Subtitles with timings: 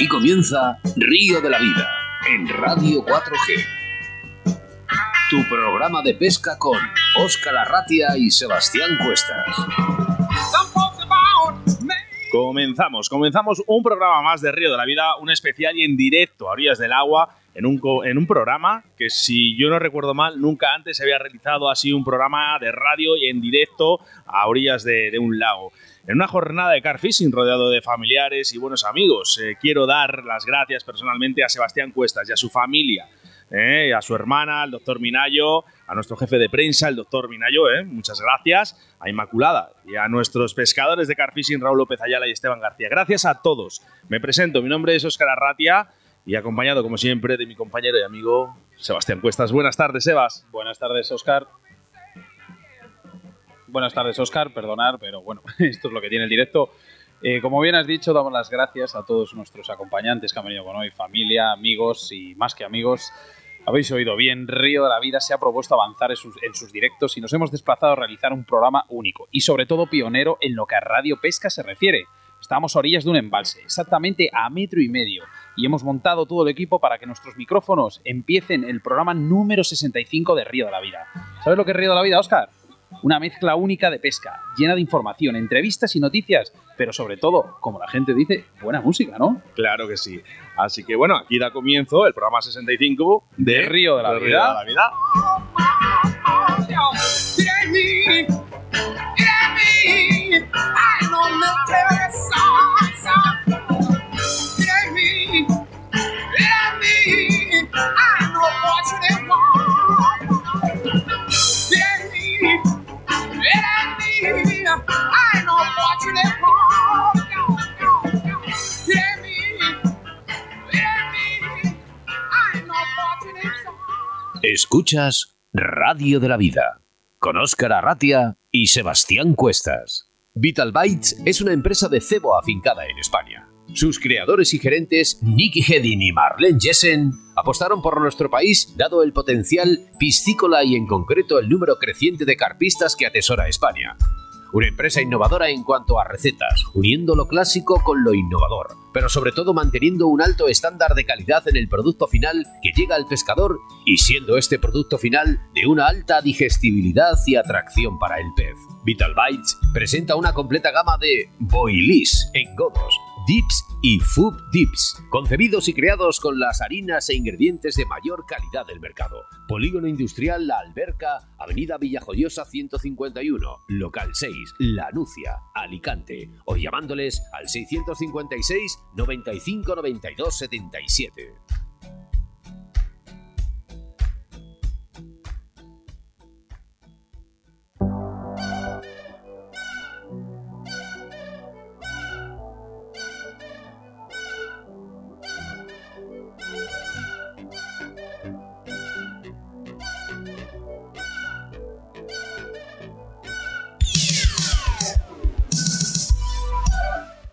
[0.00, 1.86] Aquí comienza Río de la Vida
[2.26, 3.62] en Radio 4G.
[5.28, 6.78] Tu programa de pesca con
[7.18, 9.44] Óscar Arratia y Sebastián Cuestas.
[12.32, 16.48] Comenzamos, comenzamos un programa más de Río de la Vida, un especial y en directo
[16.48, 20.40] a orillas del agua, en un, en un programa que si yo no recuerdo mal,
[20.40, 24.82] nunca antes se había realizado así un programa de radio y en directo a orillas
[24.82, 25.72] de un lago.
[26.06, 30.24] En una jornada de car fishing rodeado de familiares y buenos amigos, Eh, quiero dar
[30.24, 33.06] las gracias personalmente a Sebastián Cuestas y a su familia,
[33.50, 37.70] eh, a su hermana, al doctor Minayo, a nuestro jefe de prensa, el doctor Minayo,
[37.70, 42.26] eh, muchas gracias, a Inmaculada y a nuestros pescadores de car fishing, Raúl López Ayala
[42.26, 42.88] y Esteban García.
[42.88, 43.82] Gracias a todos.
[44.08, 45.88] Me presento, mi nombre es Óscar Arratia
[46.24, 49.52] y acompañado, como siempre, de mi compañero y amigo Sebastián Cuestas.
[49.52, 50.46] Buenas tardes, Sebas.
[50.50, 51.46] Buenas tardes, Oscar.
[53.70, 54.52] Buenas tardes, Oscar.
[54.52, 56.70] Perdonar, pero bueno, esto es lo que tiene el directo.
[57.22, 60.64] Eh, como bien has dicho, damos las gracias a todos nuestros acompañantes que han venido
[60.64, 63.12] con hoy, familia, amigos y más que amigos.
[63.66, 66.72] Habéis oído bien, Río de la Vida se ha propuesto avanzar en sus, en sus
[66.72, 70.56] directos y nos hemos desplazado a realizar un programa único y sobre todo pionero en
[70.56, 72.06] lo que a Radio Pesca se refiere.
[72.40, 75.24] Estamos a orillas de un embalse, exactamente a metro y medio,
[75.56, 80.34] y hemos montado todo el equipo para que nuestros micrófonos empiecen el programa número 65
[80.34, 81.06] de Río de la Vida.
[81.44, 82.48] ¿Sabes lo que es Río de la Vida, Oscar?
[83.02, 87.78] Una mezcla única de pesca, llena de información, entrevistas y noticias, pero sobre todo, como
[87.78, 89.40] la gente dice, buena música, ¿no?
[89.54, 90.20] Claro que sí.
[90.56, 94.20] Así que bueno, aquí da comienzo el programa 65 de, De Río de la de
[94.20, 94.48] Vida.
[94.48, 94.90] de la Vida.
[124.42, 126.80] Escuchas Radio de la Vida
[127.20, 130.10] con Óscar Arratia y Sebastián Cuestas.
[130.32, 133.49] Vital Bites es una empresa de cebo afincada en España.
[133.74, 139.12] Sus creadores y gerentes, Nicky Hedin y Marlene Jessen, apostaron por nuestro país dado el
[139.12, 143.96] potencial piscícola y en concreto el número creciente de carpistas que atesora España.
[144.52, 149.30] Una empresa innovadora en cuanto a recetas, uniendo lo clásico con lo innovador, pero sobre
[149.30, 153.60] todo manteniendo un alto estándar de calidad en el producto final que llega al pescador
[153.86, 158.56] y siendo este producto final de una alta digestibilidad y atracción para el pez.
[158.84, 162.98] Vital Bites presenta una completa gama de boilies, engodos,
[163.30, 168.66] dips y food dips, concebidos y creados con las harinas e ingredientes de mayor calidad
[168.66, 169.22] del mercado.
[169.46, 177.48] Polígono Industrial La Alberca, Avenida Villajoyosa 151, Local 6, La Nucia, Alicante, o llamándoles al
[177.48, 181.69] 656 95 92 77.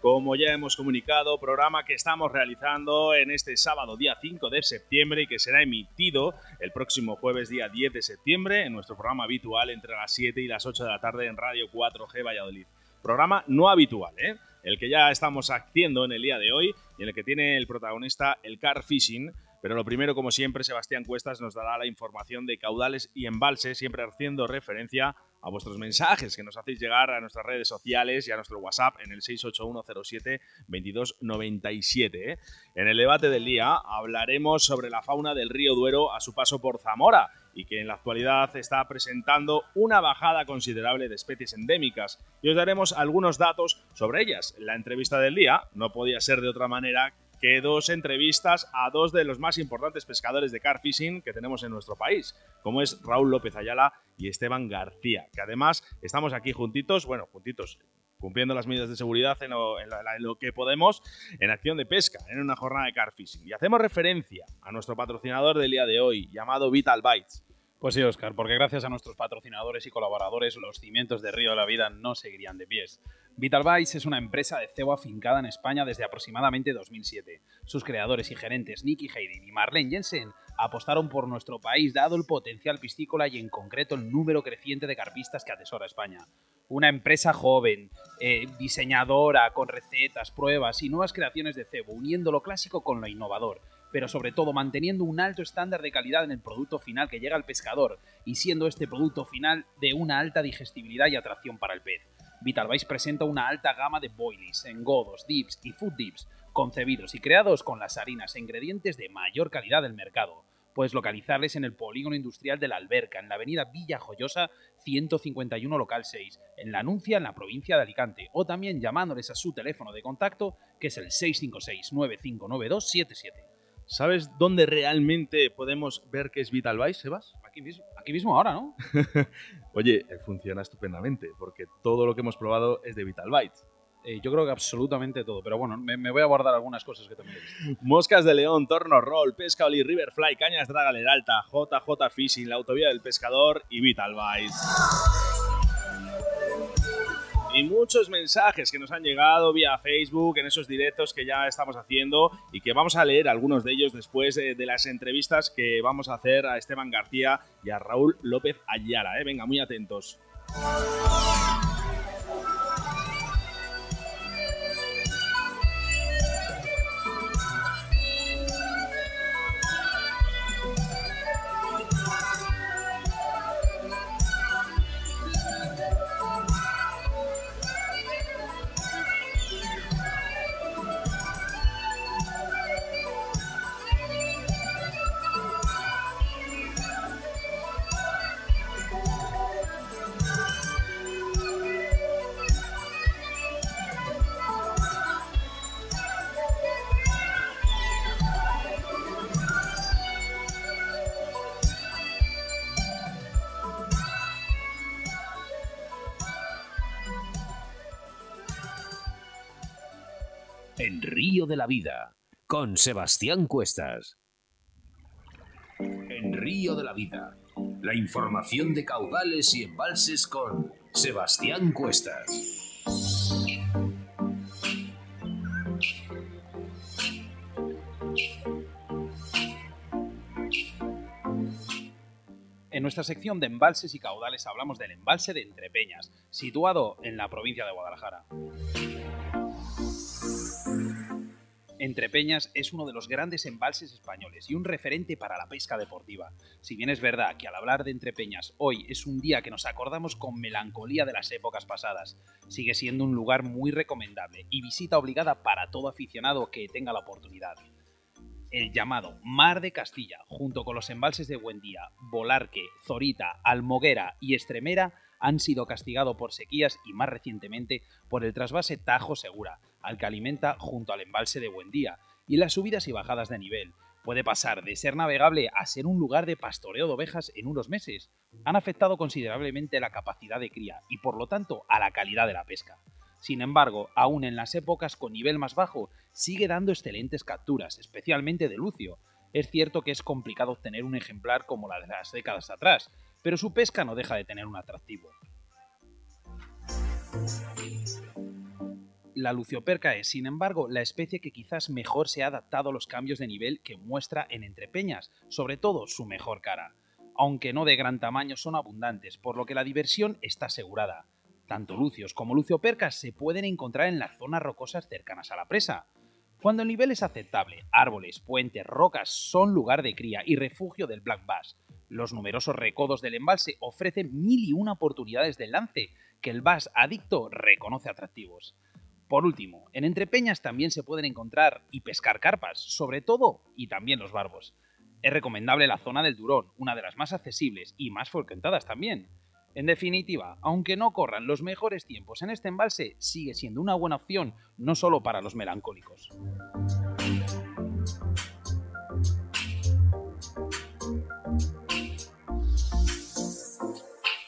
[0.01, 5.23] Como ya hemos comunicado, programa que estamos realizando en este sábado día 5 de septiembre
[5.23, 9.71] y que será emitido el próximo jueves día 10 de septiembre en nuestro programa habitual
[9.71, 12.67] entre las 7 y las 8 de la tarde en Radio 4G Valladolid.
[13.01, 14.35] Programa no habitual, ¿eh?
[14.63, 17.57] el que ya estamos haciendo en el día de hoy y en el que tiene
[17.57, 19.31] el protagonista el car fishing.
[19.61, 23.77] Pero lo primero, como siempre, Sebastián Cuestas nos dará la información de caudales y embalses,
[23.77, 28.31] siempre haciendo referencia a vuestros mensajes que nos hacéis llegar a nuestras redes sociales y
[28.31, 32.15] a nuestro WhatsApp en el 68107-2297.
[32.15, 32.37] ¿eh?
[32.75, 36.59] En el debate del día hablaremos sobre la fauna del río Duero a su paso
[36.59, 42.23] por Zamora y que en la actualidad está presentando una bajada considerable de especies endémicas.
[42.41, 44.55] Y os daremos algunos datos sobre ellas.
[44.59, 49.11] La entrevista del día no podía ser de otra manera que dos entrevistas a dos
[49.11, 53.01] de los más importantes pescadores de car fishing que tenemos en nuestro país, como es
[53.03, 57.79] Raúl López Ayala y Esteban García, que además estamos aquí juntitos, bueno, juntitos,
[58.19, 61.03] cumpliendo las medidas de seguridad en lo, que podemos
[61.39, 63.47] en acción de pesca, en una jornada de car fishing.
[63.47, 67.46] Y hacemos referencia a nuestro patrocinador del día de hoy, llamado Vital Bites.
[67.79, 71.57] Pues sí, Oscar, porque gracias a nuestros patrocinadores y colaboradores los cimientos de Río de
[71.57, 72.99] la Vida no seguirían de pies.
[73.35, 77.43] Vitalvice es una empresa de cebo afincada en España desde aproximadamente 2007.
[77.65, 82.25] Sus creadores y gerentes Nicky Hayden y Marlene Jensen apostaron por nuestro país dado el
[82.25, 86.25] potencial piscícola y en concreto el número creciente de carpistas que atesora España.
[86.69, 92.41] una empresa joven, eh, diseñadora, con recetas, pruebas y nuevas creaciones de cebo, uniendo lo
[92.41, 93.61] clásico con lo innovador,
[93.91, 97.35] pero sobre todo manteniendo un alto estándar de calidad en el producto final que llega
[97.35, 101.81] al pescador y siendo este producto final de una alta digestibilidad y atracción para el
[101.81, 102.01] pez.
[102.41, 107.63] Vitalvice presenta una alta gama de boilies, engodos, dips y food dips, concebidos y creados
[107.63, 110.43] con las harinas e ingredientes de mayor calidad del mercado.
[110.75, 114.51] Puedes localizarles en el polígono industrial de la Alberca, en la avenida Villa Joyosa
[114.83, 119.35] 151 local 6, en la Anuncia, en la provincia de Alicante, o también llamándoles a
[119.35, 123.56] su teléfono de contacto, que es el 656-959277.
[123.87, 127.33] ¿Sabes dónde realmente podemos ver que es Vitalvice, Sebas?
[127.47, 128.75] Aquí mismo, aquí mismo ahora, ¿no?
[129.73, 133.65] Oye, funciona estupendamente, porque todo lo que hemos probado es de Vitalvice.
[134.03, 137.07] Eh, yo creo que absolutamente todo, pero bueno, me, me voy a guardar algunas cosas
[137.07, 137.81] que también he visto.
[137.81, 142.89] Moscas de León, Torno Roll, Pesca Oli, Riverfly, Cañas Dragaler Alta, JJ Fishing, la Autovía
[142.89, 145.36] del Pescador y Vitalvice.
[147.57, 151.75] Y muchos mensajes que nos han llegado vía Facebook en esos directos que ya estamos
[151.75, 155.81] haciendo y que vamos a leer algunos de ellos después de, de las entrevistas que
[155.81, 159.19] vamos a hacer a Esteban García y a Raúl López Ayala.
[159.19, 159.23] ¿eh?
[159.23, 160.19] Venga, muy atentos.
[210.79, 212.15] En Río de la Vida,
[212.45, 214.19] con Sebastián Cuestas.
[215.79, 217.35] En Río de la Vida,
[217.81, 222.27] la información de caudales y embalses con Sebastián Cuestas.
[232.69, 237.29] En nuestra sección de embalses y caudales hablamos del embalse de Entrepeñas, situado en la
[237.29, 238.25] provincia de Guadalajara.
[241.79, 246.33] Entrepeñas es uno de los grandes embalses españoles y un referente para la pesca deportiva.
[246.59, 249.67] Si bien es verdad que al hablar de Entrepeñas hoy es un día que nos
[249.67, 254.97] acordamos con melancolía de las épocas pasadas, sigue siendo un lugar muy recomendable y visita
[254.97, 257.55] obligada para todo aficionado que tenga la oportunidad.
[258.49, 264.33] El llamado Mar de Castilla, junto con los embalses de Buendía, Volarque, Zorita, Almoguera y
[264.33, 269.97] Estremera, han sido castigados por sequías y más recientemente por el trasvase Tajo Segura, al
[269.97, 273.73] que alimenta junto al embalse de Buendía, y las subidas y bajadas de nivel.
[274.03, 277.67] Puede pasar de ser navegable a ser un lugar de pastoreo de ovejas en unos
[277.67, 278.09] meses.
[278.45, 282.33] Han afectado considerablemente la capacidad de cría y por lo tanto a la calidad de
[282.33, 282.77] la pesca.
[283.19, 288.47] Sin embargo, aún en las épocas con nivel más bajo, sigue dando excelentes capturas, especialmente
[288.47, 288.97] de lucio.
[289.33, 292.89] Es cierto que es complicado obtener un ejemplar como la de las décadas atrás,
[293.23, 295.09] pero su pesca no deja de tener un atractivo.
[299.19, 302.85] La lucioperca es, sin embargo, la especie que quizás mejor se ha adaptado a los
[302.85, 306.75] cambios de nivel que muestra en entrepeñas, sobre todo su mejor cara.
[307.15, 311.07] Aunque no de gran tamaño, son abundantes, por lo que la diversión está asegurada.
[311.47, 315.87] Tanto lucios como luciopercas se pueden encontrar en las zonas rocosas cercanas a la presa.
[316.39, 321.01] Cuando el nivel es aceptable, árboles, puentes, rocas son lugar de cría y refugio del
[321.01, 321.57] black bass.
[321.89, 325.89] Los numerosos recodos del embalse ofrecen mil y una oportunidades de lance
[326.21, 328.55] que el bass adicto reconoce atractivos.
[329.07, 333.99] Por último, en Entrepeñas también se pueden encontrar y pescar carpas, sobre todo y también
[333.99, 334.53] los barbos.
[335.01, 339.07] Es recomendable la zona del Durón, una de las más accesibles y más frecuentadas también.
[339.55, 343.95] En definitiva, aunque no corran los mejores tiempos en este embalse, sigue siendo una buena
[343.95, 346.09] opción no solo para los melancólicos.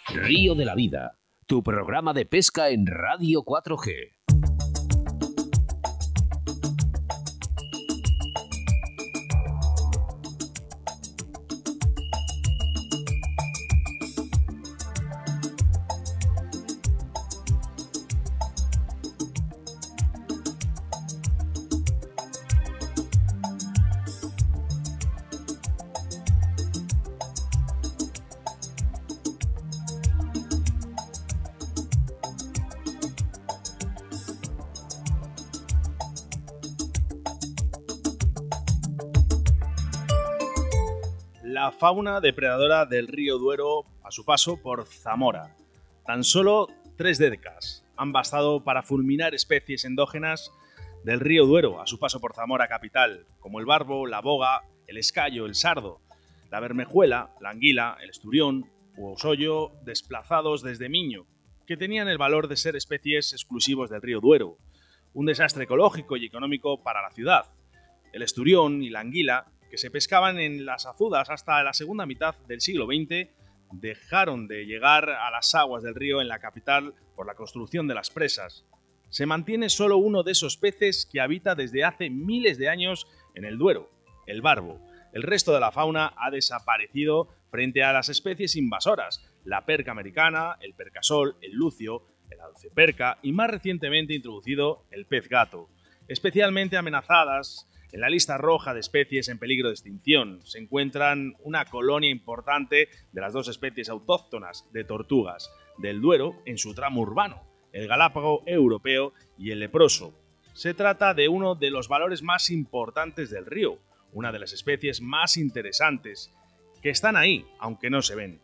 [0.07, 4.18] Río de la Vida, tu programa de pesca en Radio 4G.
[41.79, 45.55] Fauna depredadora del río Duero a su paso por Zamora.
[46.05, 46.67] Tan solo
[46.97, 50.51] tres décadas han bastado para fulminar especies endógenas
[51.05, 54.97] del río Duero a su paso por Zamora capital, como el barbo, la boga, el
[54.97, 56.01] escayo, el sardo,
[56.51, 58.65] la bermejuela, la anguila, el esturión
[58.97, 61.27] u osoyo desplazados desde Miño,
[61.65, 64.57] que tenían el valor de ser especies exclusivos del río Duero.
[65.13, 67.45] Un desastre ecológico y económico para la ciudad.
[68.11, 72.35] El esturión y la anguila, que se pescaban en las azudas hasta la segunda mitad
[72.47, 73.29] del siglo XX,
[73.71, 77.95] dejaron de llegar a las aguas del río en la capital por la construcción de
[77.95, 78.65] las presas.
[79.09, 83.45] Se mantiene solo uno de esos peces que habita desde hace miles de años en
[83.45, 83.89] el Duero,
[84.27, 84.79] el barbo.
[85.13, 90.57] El resto de la fauna ha desaparecido frente a las especies invasoras, la perca americana,
[90.61, 95.67] el percasol, el lucio, el alceperca y más recientemente introducido el pez gato.
[96.07, 101.65] Especialmente amenazadas en la lista roja de especies en peligro de extinción se encuentran una
[101.65, 107.41] colonia importante de las dos especies autóctonas de tortugas del Duero en su tramo urbano,
[107.73, 110.13] el galápago europeo y el leproso.
[110.53, 113.79] Se trata de uno de los valores más importantes del río,
[114.13, 116.31] una de las especies más interesantes,
[116.81, 118.39] que están ahí, aunque no se ven.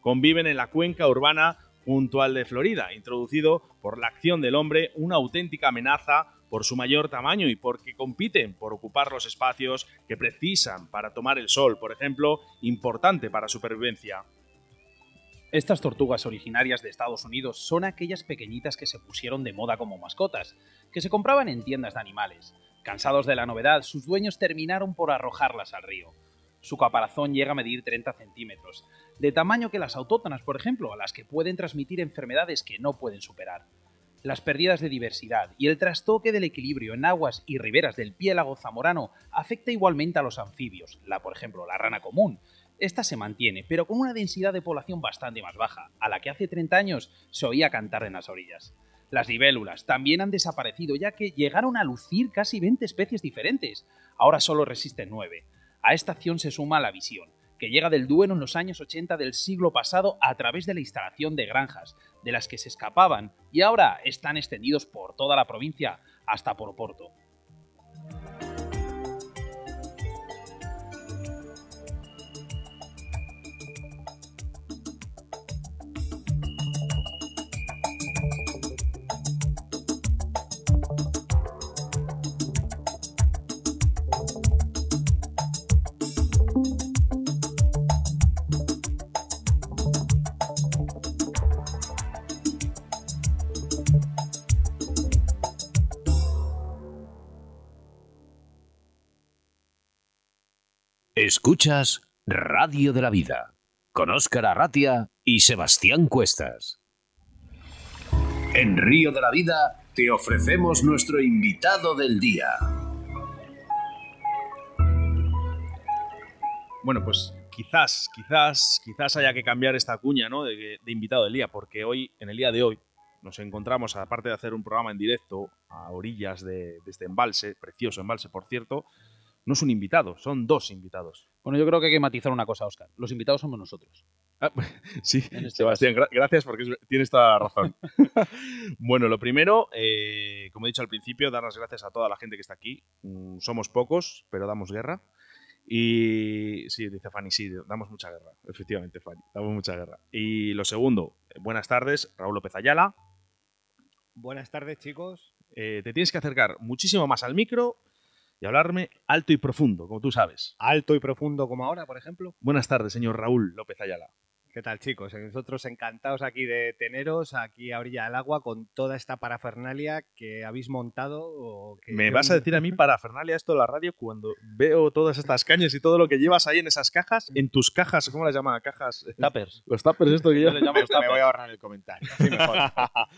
[0.00, 4.92] Conviven en la cuenca urbana junto al de Florida, introducido por la acción del hombre
[4.94, 10.16] una auténtica amenaza por su mayor tamaño y porque compiten por ocupar los espacios que
[10.16, 14.24] precisan para tomar el sol, por ejemplo, importante para supervivencia.
[15.50, 19.96] Estas tortugas originarias de Estados Unidos son aquellas pequeñitas que se pusieron de moda como
[19.96, 20.54] mascotas,
[20.92, 22.52] que se compraban en tiendas de animales.
[22.82, 26.12] Cansados de la novedad, sus dueños terminaron por arrojarlas al río.
[26.60, 28.84] Su caparazón llega a medir 30 centímetros,
[29.18, 32.98] de tamaño que las autóctonas, por ejemplo, a las que pueden transmitir enfermedades que no
[32.98, 33.64] pueden superar.
[34.24, 38.56] Las pérdidas de diversidad y el trastoque del equilibrio en aguas y riberas del piélago
[38.56, 42.40] zamorano afecta igualmente a los anfibios, la por ejemplo la rana común.
[42.80, 46.30] Esta se mantiene, pero con una densidad de población bastante más baja, a la que
[46.30, 48.74] hace 30 años se oía cantar en las orillas.
[49.10, 53.86] Las libélulas también han desaparecido ya que llegaron a lucir casi 20 especies diferentes.
[54.18, 55.44] Ahora solo resisten 9.
[55.80, 59.16] A esta acción se suma la visión, que llega del Duero en los años 80
[59.16, 63.32] del siglo pasado a través de la instalación de granjas, de las que se escapaban
[63.52, 67.12] y ahora están extendidos por toda la provincia hasta por Porto.
[101.38, 103.54] Escuchas Radio de la Vida
[103.92, 106.80] con Óscar Arratia y Sebastián Cuestas.
[108.56, 112.48] En Río de la Vida te ofrecemos nuestro invitado del día.
[116.82, 120.42] Bueno, pues quizás, quizás, quizás haya que cambiar esta cuña ¿no?
[120.42, 122.80] de, invitado del día, porque hoy, en el día de hoy,
[123.22, 128.00] nos encontramos, aparte de hacer un programa en directo a orillas de este embalse, precioso
[128.00, 128.86] embalse, por cierto,
[129.48, 131.26] no es un invitado, son dos invitados.
[131.42, 132.88] Bueno, yo creo que hay que matizar una cosa, Oscar.
[132.98, 134.04] Los invitados somos nosotros.
[134.40, 134.52] Ah,
[135.02, 137.74] sí, este Sebastián, gra- gracias porque es- tienes toda la razón.
[138.78, 142.16] bueno, lo primero, eh, como he dicho al principio, dar las gracias a toda la
[142.16, 142.82] gente que está aquí.
[143.02, 145.00] Mm, somos pocos, pero damos guerra.
[145.66, 148.32] Y sí, dice Fanny, sí, damos mucha guerra.
[148.48, 149.98] Efectivamente, Fanny, damos mucha guerra.
[150.12, 152.94] Y lo segundo, eh, buenas tardes, Raúl López Ayala.
[154.14, 155.34] Buenas tardes, chicos.
[155.56, 157.76] Eh, te tienes que acercar muchísimo más al micro
[158.40, 160.54] y hablarme alto y profundo, como tú sabes.
[160.58, 162.34] Alto y profundo como ahora, por ejemplo.
[162.40, 164.10] Buenas tardes, señor Raúl López Ayala.
[164.52, 165.12] ¿Qué tal, chicos?
[165.14, 170.44] Nosotros encantados aquí de teneros, aquí a orilla del agua, con toda esta parafernalia que
[170.44, 171.20] habéis montado.
[171.22, 173.92] o que ¿Me yo- vas a decir a mí para Fernalia esto de la radio
[173.92, 177.30] cuando veo todas estas cañas y todo lo que llevas ahí en esas cajas?
[177.34, 178.58] En tus cajas, ¿cómo las llama?
[178.60, 179.04] Cajas.
[179.18, 179.62] Tappers.
[179.66, 180.54] Los tuppers, esto que Yo llevas.
[180.54, 182.08] le llamo los Me voy a ahorrar el comentario.
[182.12, 182.56] así mejor.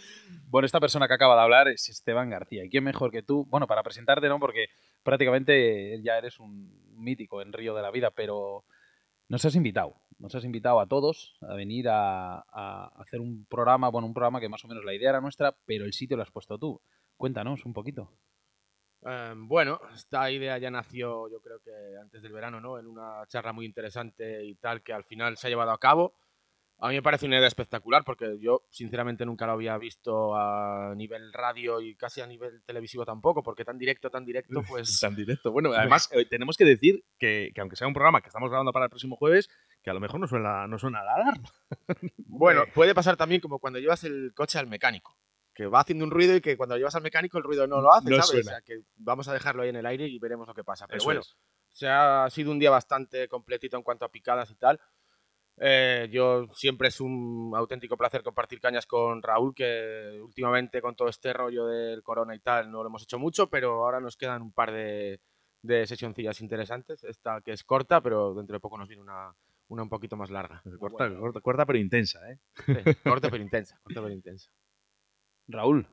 [0.51, 2.65] Bueno, esta persona que acaba de hablar es Esteban García.
[2.65, 3.47] ¿Y quién mejor que tú?
[3.49, 4.41] Bueno, para presentarte, ¿no?
[4.41, 4.67] Porque
[5.05, 8.65] prácticamente ya eres un mítico en Río de la Vida, pero
[9.29, 9.95] nos has invitado.
[10.21, 14.39] Nos has invitado a todos a venir a, a hacer un programa, bueno, un programa
[14.39, 16.81] que más o menos la idea era nuestra, pero el sitio lo has puesto tú.
[17.17, 18.13] Cuéntanos un poquito.
[19.07, 22.79] Eh, bueno, esta idea ya nació, yo creo que antes del verano, ¿no?
[22.79, 26.15] En una charla muy interesante y tal que al final se ha llevado a cabo.
[26.83, 30.95] A mí me parece una idea espectacular porque yo sinceramente nunca lo había visto a
[30.97, 34.99] nivel radio y casi a nivel televisivo tampoco, porque tan directo, tan directo, pues...
[34.99, 35.53] Tan directo.
[35.53, 38.73] Bueno, además eh, tenemos que decir que, que aunque sea un programa que estamos grabando
[38.73, 39.51] para el próximo jueves,
[39.83, 41.49] que a lo mejor no suena, no suena la alarma.
[42.33, 45.17] Bueno, puede pasar también como cuando llevas el coche al mecánico,
[45.55, 47.81] que va haciendo un ruido y que cuando lo llevas al mecánico el ruido no
[47.81, 48.27] lo hace, No ¿sabes?
[48.29, 48.41] suena.
[48.41, 50.87] O sea, que vamos a dejarlo ahí en el aire y veremos lo que pasa.
[50.87, 51.37] Pero Eso bueno, es.
[51.71, 54.81] sea, ha sido un día bastante completito en cuanto a picadas y tal.
[55.63, 61.09] Eh, yo siempre es un auténtico placer compartir cañas con Raúl, que últimamente con todo
[61.09, 64.41] este rollo del corona y tal no lo hemos hecho mucho, pero ahora nos quedan
[64.41, 65.21] un par de,
[65.61, 67.05] de sesioncillas interesantes.
[67.05, 69.35] Esta que es corta, pero dentro de poco nos viene una,
[69.71, 70.63] una un poquito más larga.
[70.79, 72.39] Corta, corta, corta, pero intensa, ¿eh?
[72.67, 74.53] Sí, corta pero intensa, corta pero intensa.
[75.47, 75.87] Raúl,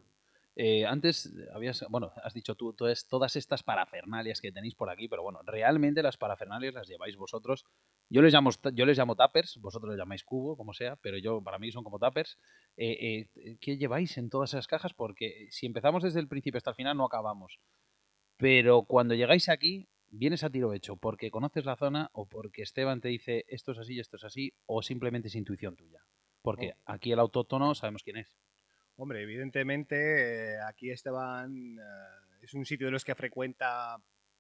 [0.56, 5.08] eh, antes habías, bueno, has dicho tú todas, todas estas parafernalias que tenéis por aquí,
[5.08, 7.66] pero bueno, realmente las parafernalias las lleváis vosotros.
[8.10, 11.44] Yo les llamo, yo les llamo tappers, vosotros les llamáis cubo, como sea, pero yo
[11.44, 12.40] para mí son como tappers.
[12.76, 14.96] Eh, eh, ¿Qué lleváis en todas esas cajas?
[14.96, 17.60] Porque si empezamos desde el principio hasta el final no acabamos.
[18.38, 23.02] Pero cuando llegáis aquí, vienes a tiro hecho porque conoces la zona o porque Esteban
[23.02, 26.02] te dice esto es así y esto es así, o simplemente es intuición tuya.
[26.42, 28.38] Porque aquí el autóctono sabemos quién es.
[28.96, 33.98] Hombre, evidentemente eh, aquí Esteban eh, es un sitio de los que frecuenta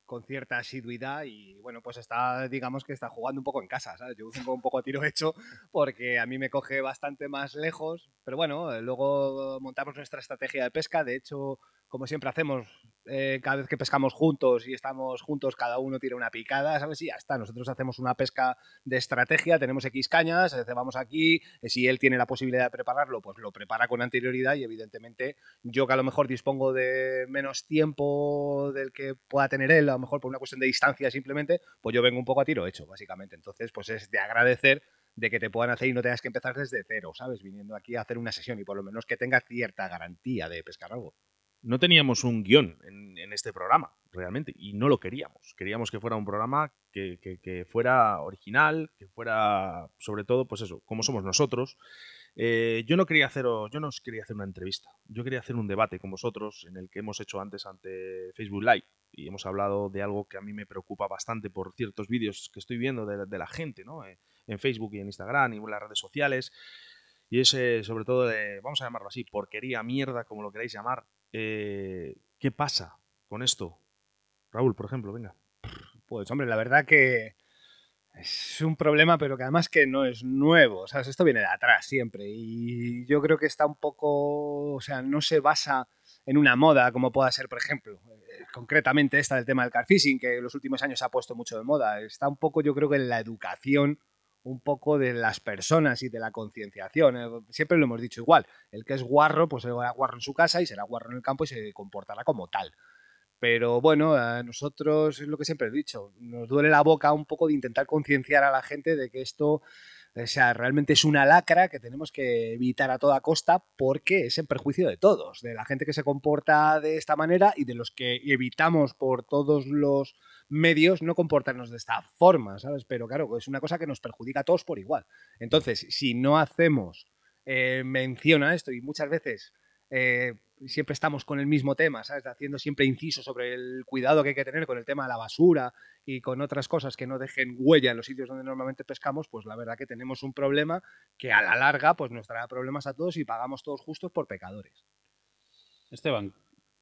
[0.07, 3.97] con cierta asiduidad y bueno, pues está, digamos que está jugando un poco en casa,
[3.97, 4.15] ¿sabes?
[4.17, 5.36] Yo vengo un poco a tiro hecho
[5.69, 10.63] porque a mí me coge bastante más lejos, pero bueno, eh, luego montamos nuestra estrategia
[10.63, 12.67] de pesca, de hecho, como siempre hacemos,
[13.06, 17.01] eh, cada vez que pescamos juntos y estamos juntos, cada uno tira una picada, ¿sabes?
[17.01, 21.41] Y ya está, nosotros hacemos una pesca de estrategia, tenemos X cañas, eh, vamos aquí,
[21.62, 25.38] eh, si él tiene la posibilidad de prepararlo, pues lo prepara con anterioridad y evidentemente
[25.63, 29.94] yo que a lo mejor dispongo de menos tiempo del que pueda tener él, a
[29.94, 32.67] lo mejor por una cuestión de distancia simplemente, pues yo vengo un poco a tiro
[32.67, 33.36] hecho, básicamente.
[33.36, 34.84] Entonces, pues es de agradecer
[35.15, 37.41] de que te puedan hacer y no tengas que empezar desde cero, ¿sabes?
[37.41, 40.63] Viniendo aquí a hacer una sesión y por lo menos que tengas cierta garantía de
[40.63, 41.16] pescar algo.
[41.61, 45.53] No teníamos un guion en, en este programa, realmente, y no lo queríamos.
[45.57, 51.03] Queríamos que fuera un programa que, fuera original, que fuera, sobre todo, pues eso, como
[51.03, 51.77] somos nosotros.
[52.35, 54.89] Eh, yo no quería hacer, yo no os quería hacer una entrevista.
[55.05, 58.63] Yo quería hacer un debate con vosotros en el que hemos hecho antes ante Facebook
[58.63, 62.50] Live y hemos hablado de algo que a mí me preocupa bastante por ciertos vídeos
[62.53, 64.05] que estoy viendo de, de la gente, ¿no?
[64.05, 66.51] Eh, en Facebook y en Instagram y en las redes sociales.
[67.29, 67.50] Y es
[67.85, 71.05] sobre todo de, vamos a llamarlo así, porquería, mierda, como lo queráis llamar.
[71.31, 73.79] Eh, ¿Qué pasa con esto?
[74.51, 75.35] Raúl, por ejemplo, venga.
[76.05, 77.35] Pues hombre, la verdad que
[78.20, 81.07] es un problema, pero que además que no es nuevo, ¿sabes?
[81.07, 85.22] Esto viene de atrás siempre y yo creo que está un poco, o sea, no
[85.22, 85.87] se basa
[86.25, 90.20] en una moda como pueda ser, por ejemplo, eh, concretamente esta del tema del carfishing,
[90.20, 92.01] que en los últimos años ha puesto mucho de moda.
[92.01, 94.00] Está un poco, yo creo que en la educación
[94.48, 97.18] un poco de las personas y de la concienciación.
[97.18, 98.46] Eh, Siempre lo hemos dicho igual.
[98.72, 101.24] El que es guarro, pues será guarro en su casa y será guarro en el
[101.24, 102.72] campo y se comportará como tal.
[103.40, 107.25] Pero bueno, a nosotros es lo que siempre he dicho, nos duele la boca un
[107.25, 109.62] poco de intentar concienciar a la gente de que esto,
[110.25, 114.48] sea, realmente es una lacra que tenemos que evitar a toda costa porque es en
[114.48, 117.92] perjuicio de todos, de la gente que se comporta de esta manera y de los
[117.92, 120.16] que evitamos por todos los
[120.50, 122.86] medios no comportarnos de esta forma, ¿sabes?
[122.86, 125.05] Pero claro, es una cosa que nos perjudica a todos por igual.
[125.40, 127.07] Entonces, si no hacemos
[127.46, 129.53] eh, mención a esto y muchas veces
[129.90, 130.33] eh,
[130.66, 132.25] siempre estamos con el mismo tema, ¿sabes?
[132.25, 135.18] Haciendo siempre inciso sobre el cuidado que hay que tener con el tema de la
[135.18, 135.74] basura
[136.05, 139.46] y con otras cosas que no dejen huella en los sitios donde normalmente pescamos, pues
[139.46, 140.81] la verdad que tenemos un problema
[141.18, 144.27] que a la larga pues nos traerá problemas a todos y pagamos todos justos por
[144.27, 144.86] pecadores.
[145.92, 146.33] Esteban,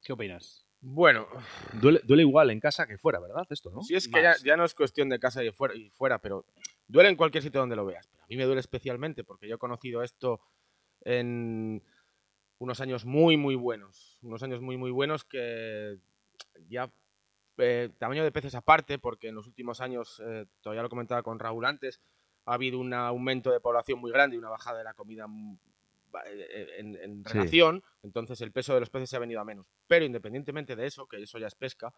[0.02, 0.65] ¿qué opinas?
[0.80, 1.26] Bueno,
[1.72, 3.46] Duele, duele igual en casa que fuera, ¿verdad?
[3.50, 3.82] Esto, ¿no?
[3.82, 6.44] si es que ya, no es cuestión de casa y fuera, y fuera, pero
[6.86, 8.06] duele en cualquier sitio donde lo veas.
[8.06, 10.40] Pero a mí me duele especialmente porque yo he conocido esto
[11.02, 11.82] en
[12.58, 14.18] unos años muy, muy buenos.
[14.22, 15.98] Unos años muy, muy buenos que
[16.68, 16.92] ya
[17.58, 21.38] eh, tamaño de peces aparte, porque en los últimos años, eh, todavía lo comentaba con
[21.38, 22.00] Raúl antes,
[22.44, 25.26] ha habido un aumento de población muy grande y una bajada de la comida
[26.26, 27.30] en, en Sí.
[27.30, 29.66] relación, entonces el peso de los peces se ha venido a menos.
[29.86, 31.92] Pero independientemente de eso, que eso ya es pesca,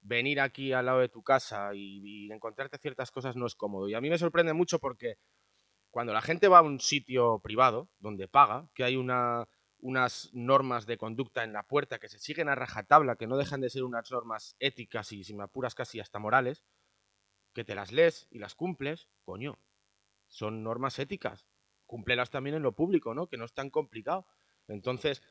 [0.00, 3.88] venir aquí al lado de tu casa y, y encontrarte ciertas cosas no es cómodo.
[3.88, 5.18] Y a mí me sorprende mucho porque
[5.90, 10.86] cuando la gente va a un sitio privado donde paga, que hay una, unas normas
[10.86, 13.84] de conducta en la puerta que se siguen a rajatabla, que no dejan de ser
[13.84, 16.64] unas normas éticas y, si me apuras, casi hasta morales,
[17.54, 19.58] que te las lees y las cumples, coño,
[20.28, 21.46] son normas éticas.
[21.86, 23.26] Cúmplelas también en lo público, ¿no?
[23.28, 24.26] Que no es tan complicado.
[24.68, 25.22] Entonces,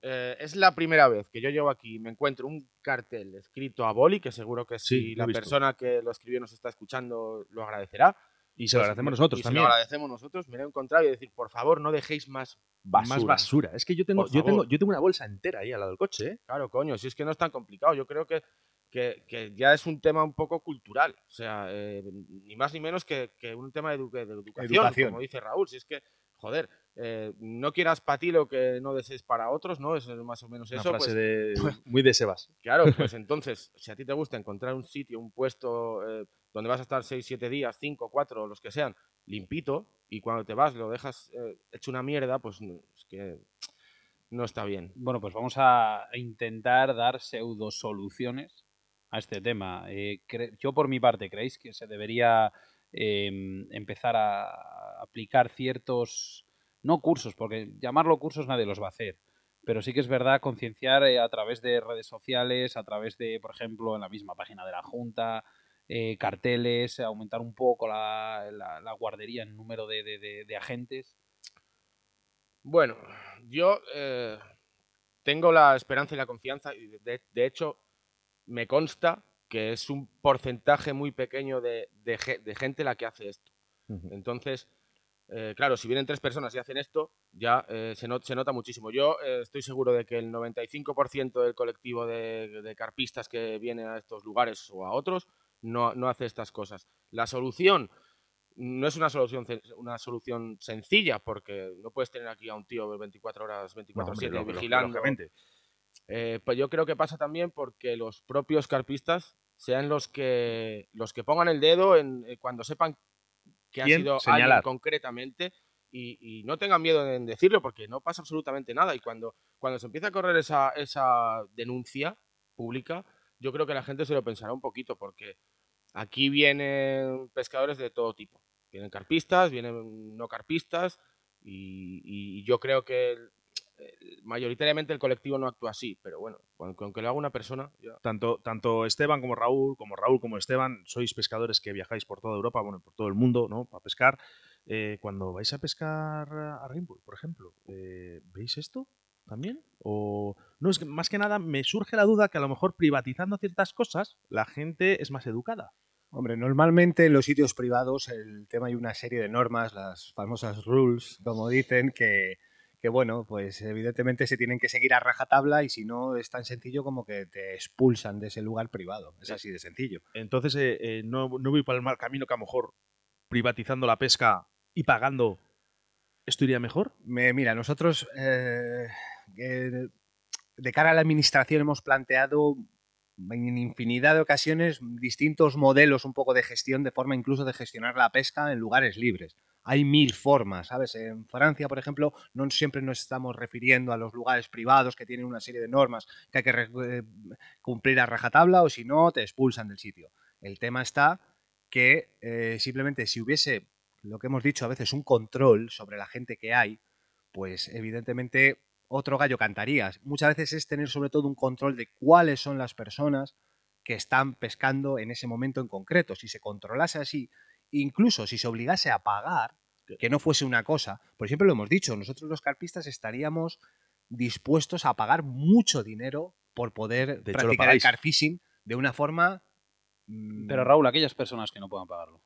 [0.00, 3.84] eh, es la primera vez que yo llego aquí y me encuentro un cartel escrito
[3.84, 7.64] a boli, que seguro que si la persona que lo escribió nos está escuchando lo
[7.64, 8.16] agradecerá.
[8.54, 9.62] Y se lo agradecemos nosotros y también.
[9.62, 12.58] Se lo agradecemos nosotros, me lo he encontrado y decir, por favor, no dejéis más
[12.82, 13.16] basura.
[13.16, 13.70] Más basura.
[13.72, 15.98] Es que yo tengo, yo, tengo, yo tengo una bolsa entera ahí al lado del
[15.98, 16.38] coche, ¿eh?
[16.44, 17.94] Claro, coño, si es que no es tan complicado.
[17.94, 18.42] Yo creo que,
[18.90, 21.14] que, que ya es un tema un poco cultural.
[21.26, 22.02] O sea, eh,
[22.44, 25.08] ni más ni menos que, que un tema de, edu- de educación, Educación.
[25.10, 25.68] como dice Raúl.
[25.68, 26.02] Si es que,
[26.36, 29.94] joder, eh, no quieras para ti lo que no desees para otros, ¿no?
[29.96, 30.90] Es más o menos Una eso.
[30.90, 32.50] frase pues, de, muy de Sebas.
[32.62, 36.24] Claro, pues entonces, si a ti te gusta encontrar un sitio, un puesto eh,
[36.54, 38.96] donde vas a estar 6, 7 días, 5, 4, los que sean,
[39.26, 43.38] limpito, y cuando te vas lo dejas eh, hecho una mierda, pues es que
[44.30, 44.92] no está bien.
[44.94, 48.64] Bueno, pues vamos a intentar dar pseudo soluciones
[49.10, 49.84] a este tema.
[49.88, 50.20] Eh,
[50.58, 52.52] yo, por mi parte, ¿creéis que se debería
[52.92, 53.30] eh,
[53.70, 56.46] empezar a aplicar ciertos,
[56.82, 59.18] no cursos, porque llamarlo cursos nadie los va a hacer,
[59.64, 63.38] pero sí que es verdad concienciar eh, a través de redes sociales, a través de,
[63.40, 65.44] por ejemplo, en la misma página de la Junta,
[65.88, 71.16] eh, carteles, aumentar un poco la, la- guardería en número de, de- de- agentes.
[72.62, 72.96] Bueno,
[73.48, 73.80] yo
[75.22, 76.88] tengo la esperanza y la confianza, y
[77.32, 77.80] de hecho
[78.48, 83.06] me consta que es un porcentaje muy pequeño de, de ge- de gente la que
[83.06, 83.52] hace esto.
[84.10, 84.68] Entonces,
[85.28, 88.52] eh, claro, si vienen tres personas y hacen esto, ya eh, se, not- se nota
[88.52, 88.90] muchísimo.
[88.90, 93.84] Yo eh, estoy seguro de que el 95% del colectivo de, de carpistas que viene
[93.86, 95.26] a estos lugares o a otros
[95.62, 96.86] no, no hace estas cosas.
[97.10, 97.90] La solución
[98.56, 102.98] no es una solución, una solución sencilla, porque no puedes tener aquí a un tío
[102.98, 103.94] 24 horas, 24-7
[104.54, 104.98] vigilando.
[104.98, 105.30] Lógicamente.
[106.08, 111.12] Eh, pues yo creo que pasa también porque los propios carpistas sean los que los
[111.12, 112.96] que pongan el dedo en eh, cuando sepan
[113.70, 114.44] que ha sido Señalar.
[114.52, 115.52] alguien concretamente
[115.90, 119.78] y, y no tengan miedo en decirlo porque no pasa absolutamente nada y cuando cuando
[119.78, 122.16] se empieza a correr esa, esa denuncia
[122.54, 123.04] pública
[123.38, 125.36] yo creo que la gente se lo pensará un poquito porque
[125.92, 128.40] aquí vienen pescadores de todo tipo
[128.70, 130.98] vienen carpistas vienen no carpistas
[131.42, 133.16] y, y yo creo que
[134.22, 137.98] mayoritariamente el colectivo no actúa así, pero bueno, aunque, lo haga una persona, ya.
[138.02, 142.36] Tanto, tanto Esteban como Raúl, como Raúl como Esteban, sois pescadores que viajáis por toda
[142.36, 143.64] Europa, bueno, por todo el mundo, ¿no?
[143.64, 144.18] Para pescar.
[144.66, 148.86] Eh, cuando vais a pescar a Rainbow, por ejemplo, eh, ¿veis esto
[149.26, 149.62] también?
[149.78, 152.74] O no es que más que nada me surge la duda que a lo mejor
[152.76, 155.72] privatizando ciertas cosas la gente es más educada.
[156.10, 160.64] Hombre, normalmente en los sitios privados el tema hay una serie de normas, las famosas
[160.64, 162.38] rules, como dicen, que,
[162.80, 166.44] que bueno, pues evidentemente se tienen que seguir a rajatabla y si no es tan
[166.44, 169.14] sencillo como que te expulsan de ese lugar privado.
[169.20, 170.00] Es así de sencillo.
[170.14, 172.74] Entonces eh, eh, no, no voy por el mal camino que a lo mejor
[173.28, 175.38] privatizando la pesca y pagando
[176.26, 176.94] esto iría mejor.
[177.04, 178.86] Me- mira, nosotros eh,
[179.36, 179.88] eh,
[180.56, 182.56] de cara a la administración hemos planteado
[183.18, 187.96] en infinidad de ocasiones distintos modelos un poco de gestión, de forma incluso de gestionar
[187.96, 189.36] la pesca en lugares libres.
[189.64, 190.94] Hay mil formas, ¿sabes?
[190.94, 195.26] En Francia, por ejemplo, no siempre nos estamos refiriendo a los lugares privados que tienen
[195.26, 197.02] una serie de normas que hay que eh,
[197.60, 200.10] cumplir a rajatabla o si no, te expulsan del sitio.
[200.40, 201.20] El tema está
[201.68, 203.66] que eh, simplemente si hubiese,
[204.02, 206.80] lo que hemos dicho a veces, un control sobre la gente que hay,
[207.32, 209.90] pues evidentemente otro gallo cantaría.
[210.02, 213.36] Muchas veces es tener sobre todo un control de cuáles son las personas
[213.84, 216.14] que están pescando en ese momento en concreto.
[216.14, 217.30] Si se controlase así,
[217.70, 219.56] incluso si se obligase a pagar,
[219.98, 223.58] que no fuese una cosa, por siempre lo hemos dicho, nosotros los carpistas estaríamos
[224.10, 229.42] dispuestos a pagar mucho dinero por poder De hecho, practicar el carfishing de una forma...
[230.06, 232.22] mm, Pero Raúl, aquellas personas que no puedan pagarlo.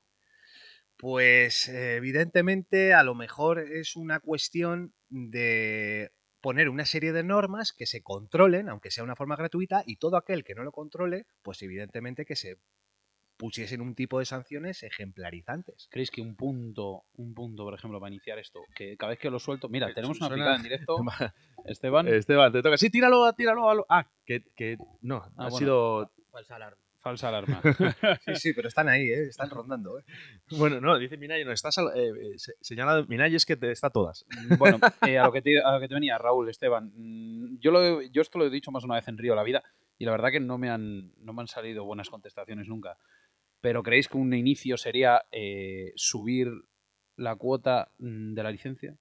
[0.97, 7.73] pues eh, evidentemente a lo mejor es una cuestión de poner una serie de normas
[7.73, 10.73] que se controlen, aunque sea de una forma gratuita, y todo aquel que no lo
[10.73, 12.59] controle, pues evidentemente que se
[13.39, 15.89] pusiesen un tipo de sanciones ejemplarizantes.
[15.91, 19.31] ¿Creéis que un punto, un punto, por ejemplo, para iniciar esto, que cada vez que
[19.31, 20.97] lo suelto, mira, Eh, tenemos una picada en directo,
[21.65, 22.77] Esteban, Esteban, te toca.
[22.77, 23.71] Sí, tíralo, tíralo.
[23.71, 25.51] a lo- Ah, que, que no, ha bueno.
[25.59, 26.13] sido.
[26.31, 26.82] Falsa alarma.
[27.03, 27.61] Falsa alarma.
[28.25, 29.25] Sí, sí, pero están ahí, ¿eh?
[29.29, 29.99] están rondando.
[29.99, 30.05] ¿eh?
[30.57, 33.71] Bueno, no, dice Minay, no, estás al- eh, eh, se- señala Minay es que te
[33.71, 34.25] está todas.
[34.59, 37.71] bueno, eh, a, lo que te, a lo que te venía, Raúl, Esteban, mm, yo,
[37.71, 39.63] lo, he- yo esto lo he dicho más una vez en Río la vida
[39.99, 42.97] y la verdad que no me han, no me han salido buenas contestaciones nunca.
[43.61, 46.49] Pero ¿creéis que un inicio sería eh, subir
[47.17, 48.97] la cuota mm, de la licencia?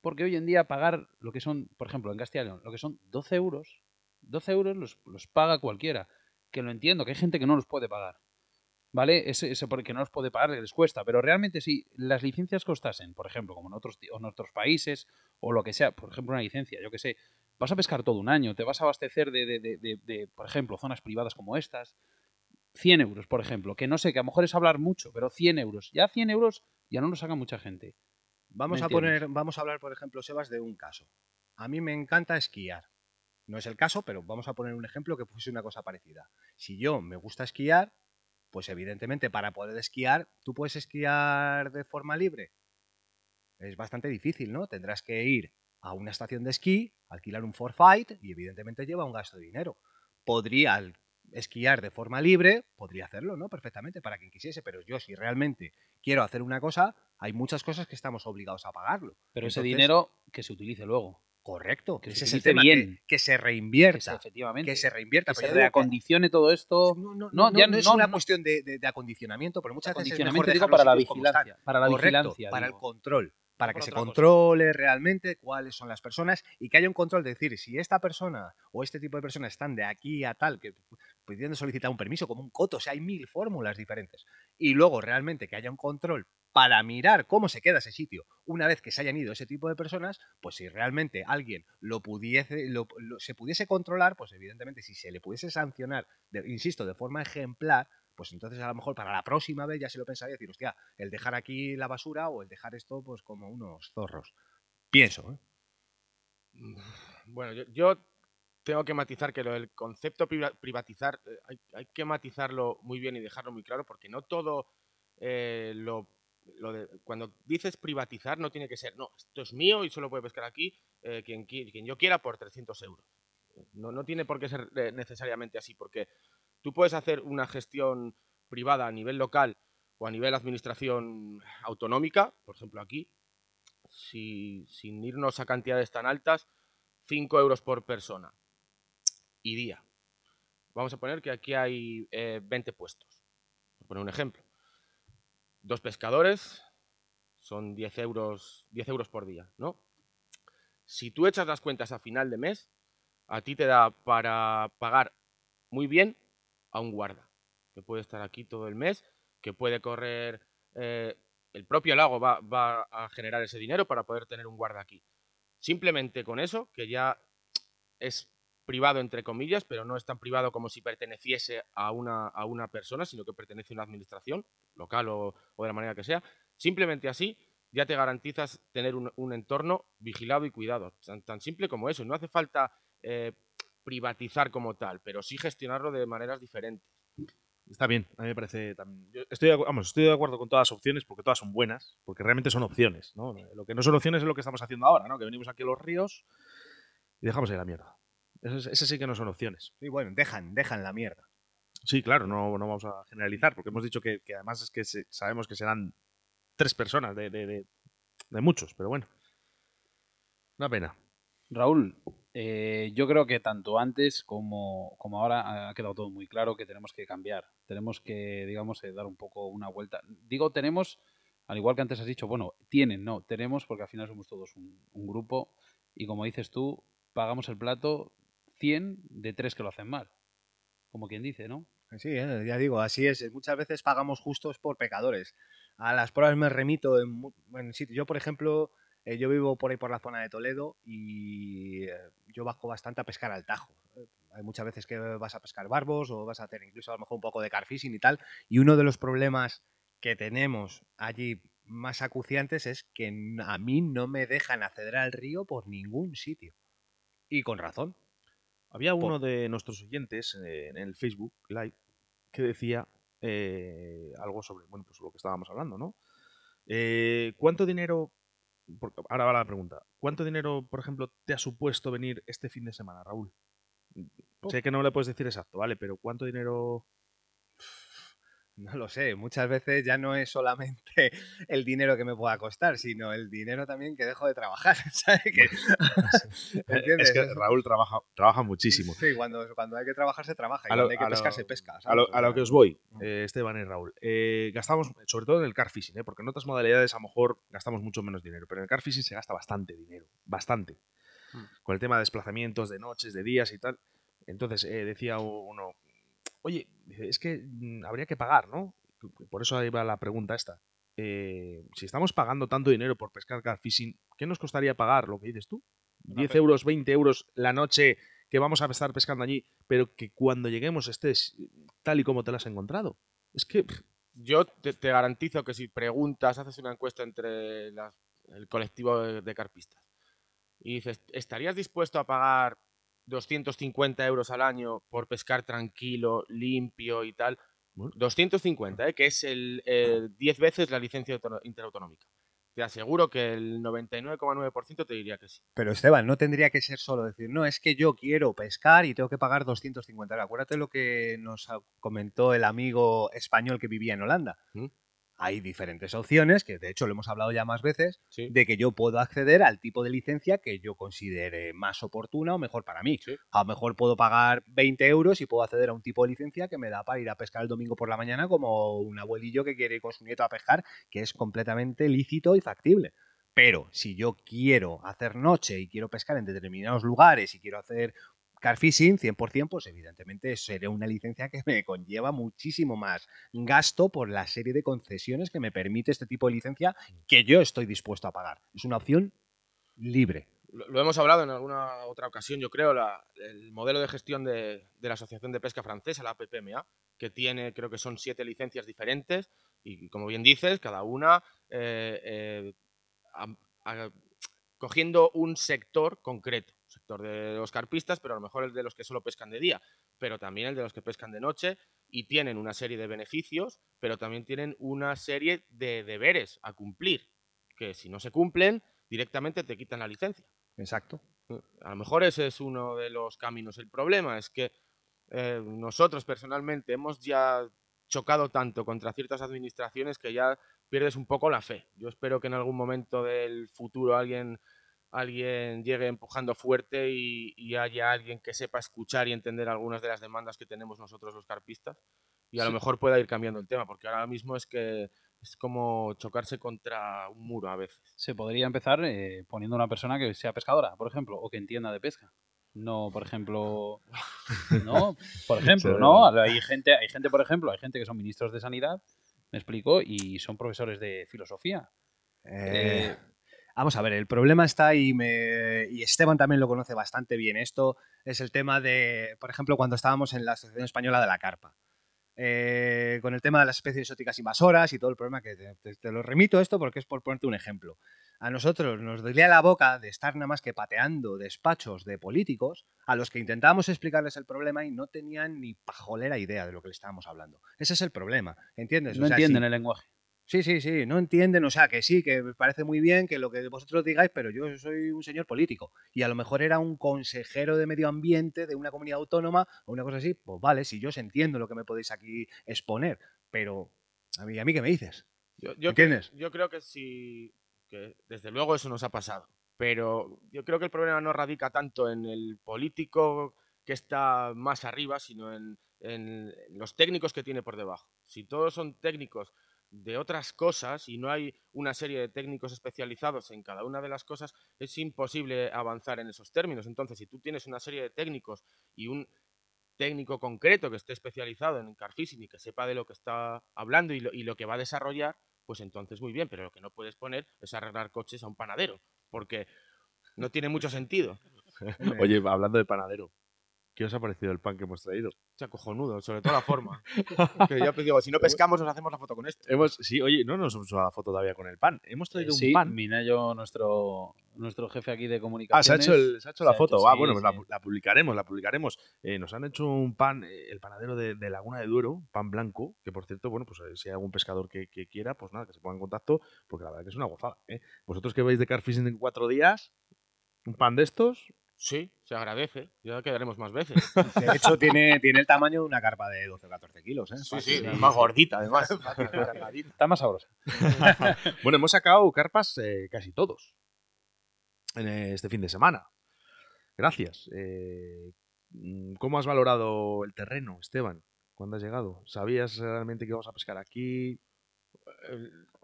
[0.00, 2.72] Porque hoy en día pagar lo que son, por ejemplo, en Castilla y León, lo
[2.72, 3.80] que son 12 euros,
[4.20, 6.08] 12 euros los, los paga cualquiera.
[6.52, 8.20] Que lo entiendo, que hay gente que no los puede pagar.
[8.94, 9.30] ¿Vale?
[9.30, 11.02] Ese, ese porque no los puede pagar les cuesta.
[11.04, 15.06] Pero realmente si las licencias costasen, por ejemplo, como en otros, en otros países,
[15.40, 17.16] o lo que sea, por ejemplo, una licencia, yo que sé,
[17.58, 20.44] vas a pescar todo un año, te vas a abastecer de, de- de- de- por
[20.46, 21.96] ejemplo, zonas privadas como estas.
[22.74, 25.30] 100 euros, por ejemplo, que no sé, que a lo mejor es hablar mucho, pero
[25.30, 25.90] 100 euros.
[25.92, 27.94] Ya 100 euros ya no lo saca mucha gente.
[28.50, 31.06] Vamos ¿Me a poner, vamos a hablar, por ejemplo, Sebas, de un caso.
[31.56, 32.84] A mí me encanta esquiar.
[33.46, 36.28] No es el caso, pero vamos a poner un ejemplo que fuese una cosa parecida.
[36.56, 37.92] Si yo me gusta esquiar,
[38.50, 42.52] pues evidentemente para poder esquiar, ¿tú puedes esquiar de forma libre?
[43.58, 44.66] Es bastante difícil, ¿no?
[44.66, 49.12] Tendrás que ir a una estación de esquí, alquilar un forfait y evidentemente lleva un
[49.12, 49.78] gasto de dinero.
[50.24, 50.96] Podría al-
[51.32, 53.48] esquiar de forma libre, podría hacerlo, ¿no?
[53.48, 57.86] Perfectamente, para quien quisiese, pero yo si realmente quiero hacer una cosa, hay muchas cosas
[57.86, 59.16] que estamos obligados a pagarlo.
[59.32, 61.22] Pero ese dinero que se utilice luego.
[61.42, 62.96] Correcto, que ese se es el tema, bien.
[63.00, 64.70] que, que se reinvierta, efectivamente.
[64.70, 65.32] que se reinvierta.
[65.34, 66.94] que se reacondicione todo esto.
[66.96, 69.94] no, no, No, no, ya no es una cuestión de, de- de acondicionamiento, pero muchas
[69.94, 71.58] veces es mejor digo para la vigilancia.
[71.64, 72.50] Para la Correcto, vigilancia.
[72.50, 72.76] para digo.
[72.78, 74.04] el control, para que se cosa.
[74.04, 77.98] controle realmente cuáles son las personas y que haya un control de decir si esta
[78.00, 80.74] persona o este tipo de personas están de aquí a tal, que
[81.24, 84.24] pudiendo solicitar un permiso como un coto, o sea, hay mil fórmulas diferentes.
[84.58, 88.66] Y luego realmente que haya un control para mirar cómo se queda ese sitio una
[88.66, 92.68] vez que se hayan ido ese tipo de personas, pues si realmente alguien lo pudiese,
[92.68, 96.94] lo- lo- se pudiese controlar, pues evidentemente si se le pudiese sancionar, de- insisto, de
[96.94, 100.32] forma ejemplar, pues entonces a lo mejor para la próxima vez ya se lo pensaría
[100.34, 104.34] decir, hostia, el dejar aquí la basura o el dejar esto pues como unos zorros.
[104.90, 105.38] Pienso, ¿eh?
[107.26, 107.96] Bueno, yo,
[108.62, 113.16] tengo que matizar que lo del concepto priva- privatizar eh, hay, que matizarlo muy bien
[113.16, 114.66] y dejarlo muy claro porque no todo
[115.16, 116.08] eh, lo,
[116.44, 120.22] de- cuando dices privatizar no tiene que ser no esto es mío y solo puede
[120.22, 123.04] pescar aquí eh, quien, qui- quien yo quiera por 300 euros
[123.72, 126.08] no, no tiene por qué ser necesariamente así porque
[126.62, 128.14] tú puedes hacer una gestión
[128.48, 129.56] privada a nivel local
[129.98, 133.08] o a nivel administración autonómica por ejemplo aquí
[133.88, 136.48] si- sin irnos a cantidades tan altas
[137.06, 138.32] 5 euros por persona
[139.42, 139.84] y día.
[140.74, 143.22] Vamos a poner que aquí hay eh, 20 puestos.
[143.78, 144.42] Por poner un ejemplo.
[145.62, 146.62] Dos pescadores
[147.40, 149.78] son 10 euros, 10 euros por día, ¿no?
[150.84, 152.70] Si tú echas las cuentas a final de mes,
[153.26, 155.12] a ti te da para pagar
[155.70, 156.16] muy bien
[156.72, 157.30] a un guarda,
[157.74, 159.04] que puede estar aquí todo el mes,
[159.40, 160.40] que puede correr...
[160.74, 161.16] eh,
[161.52, 165.04] el propio lago va, va a generar ese dinero para poder tener un guarda aquí.
[165.58, 167.20] Simplemente con eso, que ya
[168.00, 168.30] es
[168.64, 172.68] privado entre comillas, pero no es tan privado como si perteneciese a una, a una
[172.68, 176.22] persona, sino que pertenece a una administración, local o, de la manera que sea.
[176.56, 177.36] Simplemente así
[177.70, 180.94] ya te garantizas tener un, un entorno vigilado y cuidado.
[181.04, 182.02] Tan, tan simple como eso.
[182.04, 183.32] No hace falta eh,
[183.84, 186.86] privatizar como tal, pero sí gestionarlo de maneras diferentes.
[187.70, 189.10] Está bien, a mí me parece también.
[189.12, 191.96] Yo estoy, de vamos, estoy de acuerdo con todas las opciones porque todas son buenas,
[192.04, 193.12] porque realmente son opciones.
[193.14, 193.32] ¿no?
[193.54, 195.18] Lo que no son opciones es lo que estamos haciendo ahora, ¿no?
[195.18, 196.24] que venimos aquí a los ríos
[197.20, 197.96] y dejamos ahí la mierda.
[198.42, 199.72] Ese, ese sí que no son opciones.
[199.78, 201.22] Sí, bueno, dejan, dejan la mierda.
[201.84, 204.84] Sí, claro, no, no vamos a generalizar, porque hemos dicho que, que además es que
[204.84, 205.94] se- sabemos que serán
[206.56, 207.66] tres personas de, de- de-
[208.30, 209.06] de muchos, pero bueno.
[210.58, 210.96] Una pena.
[211.50, 211.96] Raúl,
[212.34, 216.64] eh, yo creo que tanto antes como, como ahora ha quedado todo muy claro que
[216.64, 217.44] tenemos que cambiar.
[217.66, 220.00] Tenemos que, digamos, eh, dar un poco una vuelta.
[220.28, 220.98] Digo, tenemos,
[221.46, 224.56] al igual que antes has dicho, bueno, tienen, no, tenemos, porque al final somos todos
[224.56, 225.52] un, grupo
[225.94, 228.12] y como dices tú, pagamos el plato
[228.58, 230.10] 100 de tres que lo hacen mal.
[230.90, 231.66] Como quien dice, ¿no?
[231.98, 233.30] Sí, eh, ya digo, así es.
[233.32, 235.34] Muchas veces pagamos justos por pecadores.
[235.76, 237.22] A las pruebas me remito en,
[237.54, 237.72] en.
[237.90, 238.70] Yo, por ejemplo,
[239.04, 241.96] eh, yo vivo por ahí por la zona de Toledo y eh,
[242.28, 243.74] yo bajo bastante a pescar al Tajo.
[243.96, 246.94] Eh, Hay muchas veces que vas a pescar barbos o vas a hacer incluso a
[246.94, 248.20] lo mejor un poco de carfishing y tal.
[248.48, 249.62] Y uno de los problemas
[250.00, 253.08] que tenemos allí más acuciantes es que
[253.44, 256.54] a mí no me dejan acceder al río por ningún sitio.
[257.28, 257.96] Y con razón.
[258.70, 261.74] Había uno de nuestros oyentes en el Facebook Live
[262.30, 262.88] que decía
[264.18, 265.94] algo sobre bueno, pues lo que estábamos hablando, ¿no?
[267.36, 268.10] ¿Cuánto dinero,
[268.78, 272.64] porque ahora va la pregunta, ¿cuánto dinero, por ejemplo, te ha supuesto venir este fin
[272.64, 273.32] de semana, Raúl?
[274.48, 275.76] Sé que no le puedes decir exacto, ¿vale?
[275.76, 276.86] Pero ¿cuánto dinero
[278.62, 280.82] No lo sé, muchas veces ya no es solamente
[281.48, 285.22] el dinero que me pueda costar, sino el dinero también que dejo de trabajar, ¿sabes?
[285.24, 285.48] Que-
[286.68, 287.08] ¿Entiendes?
[287.10, 288.94] Es que Raúl trabaja, trabaja muchísimo.
[288.94, 291.10] Sí, cuando, cuando hay que trabajar se trabaja, y A lo- cuando hay que lo-
[291.10, 291.78] pescar se pesca.
[291.84, 293.92] A lo, a que os voy, eh, Esteban y Raúl.
[294.00, 296.04] Eh, gastamos, sobre todo en el car fishing, ¿eh?
[296.04, 298.80] porque en otras modalidades a lo mejor gastamos mucho menos dinero, pero en el car
[298.82, 300.78] fishing se gasta bastante dinero, bastante.
[301.32, 301.44] Mm.
[301.62, 303.78] Con el tema de desplazamientos, de noches, de días y tal.
[304.26, 305.72] Entonces eh, decía uno,
[306.42, 308.74] oye, es que mm, habría que pagar, ¿no?
[309.30, 310.60] Por eso ahí va la pregunta esta.
[310.96, 315.18] Eh, si estamos pagando tanto dinero por pescar car fishing, ¿qué nos costaría pagar lo
[315.18, 315.62] que dices tú?
[316.04, 317.96] Una ¿10 pe- euros, 20 euros la noche
[318.28, 321.36] que vamos a estar pescando allí, pero que cuando lleguemos estés
[321.82, 322.98] tal y como te lo has encontrado.
[323.34, 323.64] Es que
[324.14, 329.82] yo te, garantizo que si preguntas, haces una encuesta entre el colectivo de, carpistas
[330.60, 332.58] y dices, ¿estarías dispuesto a pagar
[333.12, 337.38] 250 euros al año por pescar tranquilo, limpio y tal?
[337.74, 338.94] 250, ¿eh?
[338.94, 339.62] que es el
[340.18, 342.06] 10 veces la licencia interautonómica
[342.54, 345.40] te aseguro que el 99,9% te diría que sí.
[345.54, 348.94] Pero Esteban, no tendría que ser solo decir, no, es que yo quiero pescar y
[348.94, 350.24] tengo que pagar 250 euros.
[350.24, 351.48] Acuérdate lo que nos
[351.80, 354.38] comentó el amigo español que vivía en Holanda.
[354.52, 354.66] ¿Mm?
[355.22, 358.72] Hay diferentes opciones, que de hecho lo hemos hablado ya más veces, de que yo
[358.72, 362.98] puedo acceder al tipo de licencia que yo considere más oportuna o mejor para mí.
[363.30, 366.48] A lo mejor puedo pagar 20 euros y puedo acceder a un tipo de licencia
[366.48, 369.44] que me da para ir a pescar el domingo por la mañana como un abuelillo
[369.44, 372.92] que quiere ir con su nieto a pescar, que es completamente lícito y factible.
[373.34, 377.94] Pero si yo quiero hacer noche y quiero pescar en determinados lugares y quiero hacer
[378.42, 384.10] Car fishing 100%, pues evidentemente sería una licencia que me conlleva muchísimo más gasto por
[384.10, 386.74] la serie de concesiones que me permite este tipo de licencia
[387.06, 388.40] que yo estoy dispuesto a pagar.
[388.52, 389.12] Es una opción
[389.76, 390.26] libre.
[390.52, 392.74] Lo, hemos hablado en alguna otra ocasión, yo creo,
[393.14, 396.66] el modelo de gestión de, la Asociación de Pesca Francesa, la PPMA,
[396.98, 399.30] que tiene, creo que son siete licencias diferentes
[399.62, 402.52] y, como bien dices, cada una eh, eh,
[404.58, 406.52] cogiendo un sector concreto
[406.82, 409.38] sector de los carpistas, pero a lo mejor el de los que solo pescan de
[409.38, 409.62] día,
[409.98, 413.60] pero también el de los que pescan de noche y tienen una serie de beneficios,
[413.80, 417.08] pero también tienen una serie de deberes a cumplir,
[417.56, 420.26] que si no se cumplen, directamente te quitan la licencia.
[420.56, 421.00] Exacto.
[421.62, 423.56] A lo mejor ese es uno de los caminos.
[423.58, 424.52] El problema es que
[425.10, 427.48] eh, nosotros personalmente hemos ya
[427.88, 431.68] chocado tanto contra ciertas administraciones que ya pierdes un poco la fe.
[431.74, 434.40] Yo espero que en algún momento del futuro alguien
[434.92, 440.00] alguien llegue empujando fuerte y, haya alguien que sepa escuchar y entender algunas de las
[440.00, 441.76] demandas que tenemos nosotros los carpistas
[442.30, 445.36] y a lo mejor pueda ir cambiando el tema, porque ahora mismo es que es
[445.36, 447.78] como chocarse contra un muro a veces.
[447.94, 451.70] Se podría empezar eh, poniendo una persona que sea pescadora, por ejemplo, o que entienda
[451.72, 452.10] de pesca.
[452.54, 453.82] No, por ejemplo,
[454.64, 458.32] no, por ejemplo, no, hay gente, hay gente, por ejemplo, hay gente que son ministros
[458.32, 458.82] de sanidad,
[459.30, 461.70] me explico, y son profesores de filosofía.
[462.24, 462.96] Eh,
[463.54, 467.36] Vamos a ver, el problema está y, me, y Esteban también lo conoce bastante bien.
[467.36, 471.18] Esto es el tema de, por ejemplo, cuando estábamos en la Asociación Española de la
[471.18, 471.54] Carpa.
[472.14, 475.92] Eh, con el tema de las especies exóticas invasoras y todo el problema que te,
[475.92, 477.78] lo remito esto porque es por ponerte un ejemplo.
[478.20, 482.66] A nosotros nos dolía la boca de estar nada más que pateando despachos de políticos
[482.86, 486.60] a los que intentábamos explicarles el problema y no tenían ni pajolera idea de lo
[486.60, 487.40] que le estábamos hablando.
[487.58, 488.98] Ese es el problema, ¿entiendes?
[488.98, 489.88] No entienden el lenguaje.
[490.32, 493.18] Sí, sí, sí, no entienden, o sea, que sí, que me parece muy bien que
[493.18, 496.58] lo que vosotros digáis, pero yo soy un señor político y a lo mejor era
[496.58, 500.64] un consejero de medio ambiente de una comunidad autónoma o una cosa así, pues vale,
[500.64, 502.98] si yo os entiendo lo que me podéis aquí exponer,
[503.30, 503.72] pero
[504.18, 505.04] a mí, a mí ¿qué me dices?
[505.36, 506.10] Yo, ¿Entiendes?
[506.14, 507.34] yo creo que sí,
[507.68, 511.50] que desde luego eso nos ha pasado, pero yo creo que el problema no radica
[511.50, 513.34] tanto en el político
[513.66, 517.86] que está más arriba, sino en, en los técnicos que tiene por debajo.
[518.06, 519.34] Si todos son técnicos
[519.72, 523.88] de otras cosas y no hay una serie de técnicos especializados en cada una de
[523.88, 526.66] las cosas, es imposible avanzar en esos términos.
[526.66, 528.44] Entonces, si tú tienes una serie de técnicos
[528.76, 529.08] y un
[529.78, 533.94] técnico concreto que esté especializado en carfishing y que sepa de lo que está hablando
[533.94, 536.60] y lo, y lo que va a desarrollar, pues entonces muy bien, pero lo que
[536.60, 539.46] no puedes poner es arreglar coches a un panadero, porque
[540.16, 541.18] no tiene mucho sentido.
[541.98, 543.10] Oye, hablando de panadero,
[543.74, 545.08] ¿Qué os ha parecido el pan que hemos traído?
[545.08, 546.82] O sea, cojonudo, sobre todo la forma.
[547.48, 549.44] que yo digo, si no pescamos, nos hacemos la foto con esto.
[549.48, 551.80] Hemos, sí, oye, no nos hemos hecho la foto todavía con el pan.
[551.84, 552.74] Hemos traído un pan.
[552.74, 555.58] Minayo, nuestro, nuestro jefe aquí de comunicación.
[555.58, 556.86] Ah, se ha hecho, se ha hecho la foto.
[556.86, 558.78] ah, bueno, pues la, publicaremos, la publicaremos.
[559.02, 562.76] Eh, nos han hecho un pan, eh, el panadero de, Laguna de Duero, pan blanco,
[562.84, 565.54] que por cierto, bueno, pues eh, si hay algún pescador que, quiera, pues nada, que
[565.54, 567.38] se ponga en contacto, porque la verdad que es una gozada.
[567.86, 569.72] Vosotros que vais de carfishing en cuatro días,
[570.44, 571.32] un pan de estos,
[571.62, 572.72] Sí, se agradece.
[572.82, 573.76] Ya quedaremos más veces.
[574.16, 577.12] De hecho, tiene, tiene el tamaño de una carpa de 12 o 14 kilos.
[577.12, 577.18] ¿eh?
[577.18, 578.68] Sí, sí, más gordita además.
[579.54, 580.26] Está más sabrosa.
[581.44, 583.54] bueno, hemos sacado carpas eh, casi todos
[584.74, 585.86] en este fin de semana.
[586.76, 587.30] Gracias.
[587.32, 588.12] Eh,
[588.98, 591.04] ¿Cómo has valorado el terreno, Esteban?
[591.34, 592.02] ¿Cuándo has llegado?
[592.06, 594.18] ¿Sabías realmente que íbamos a pescar aquí?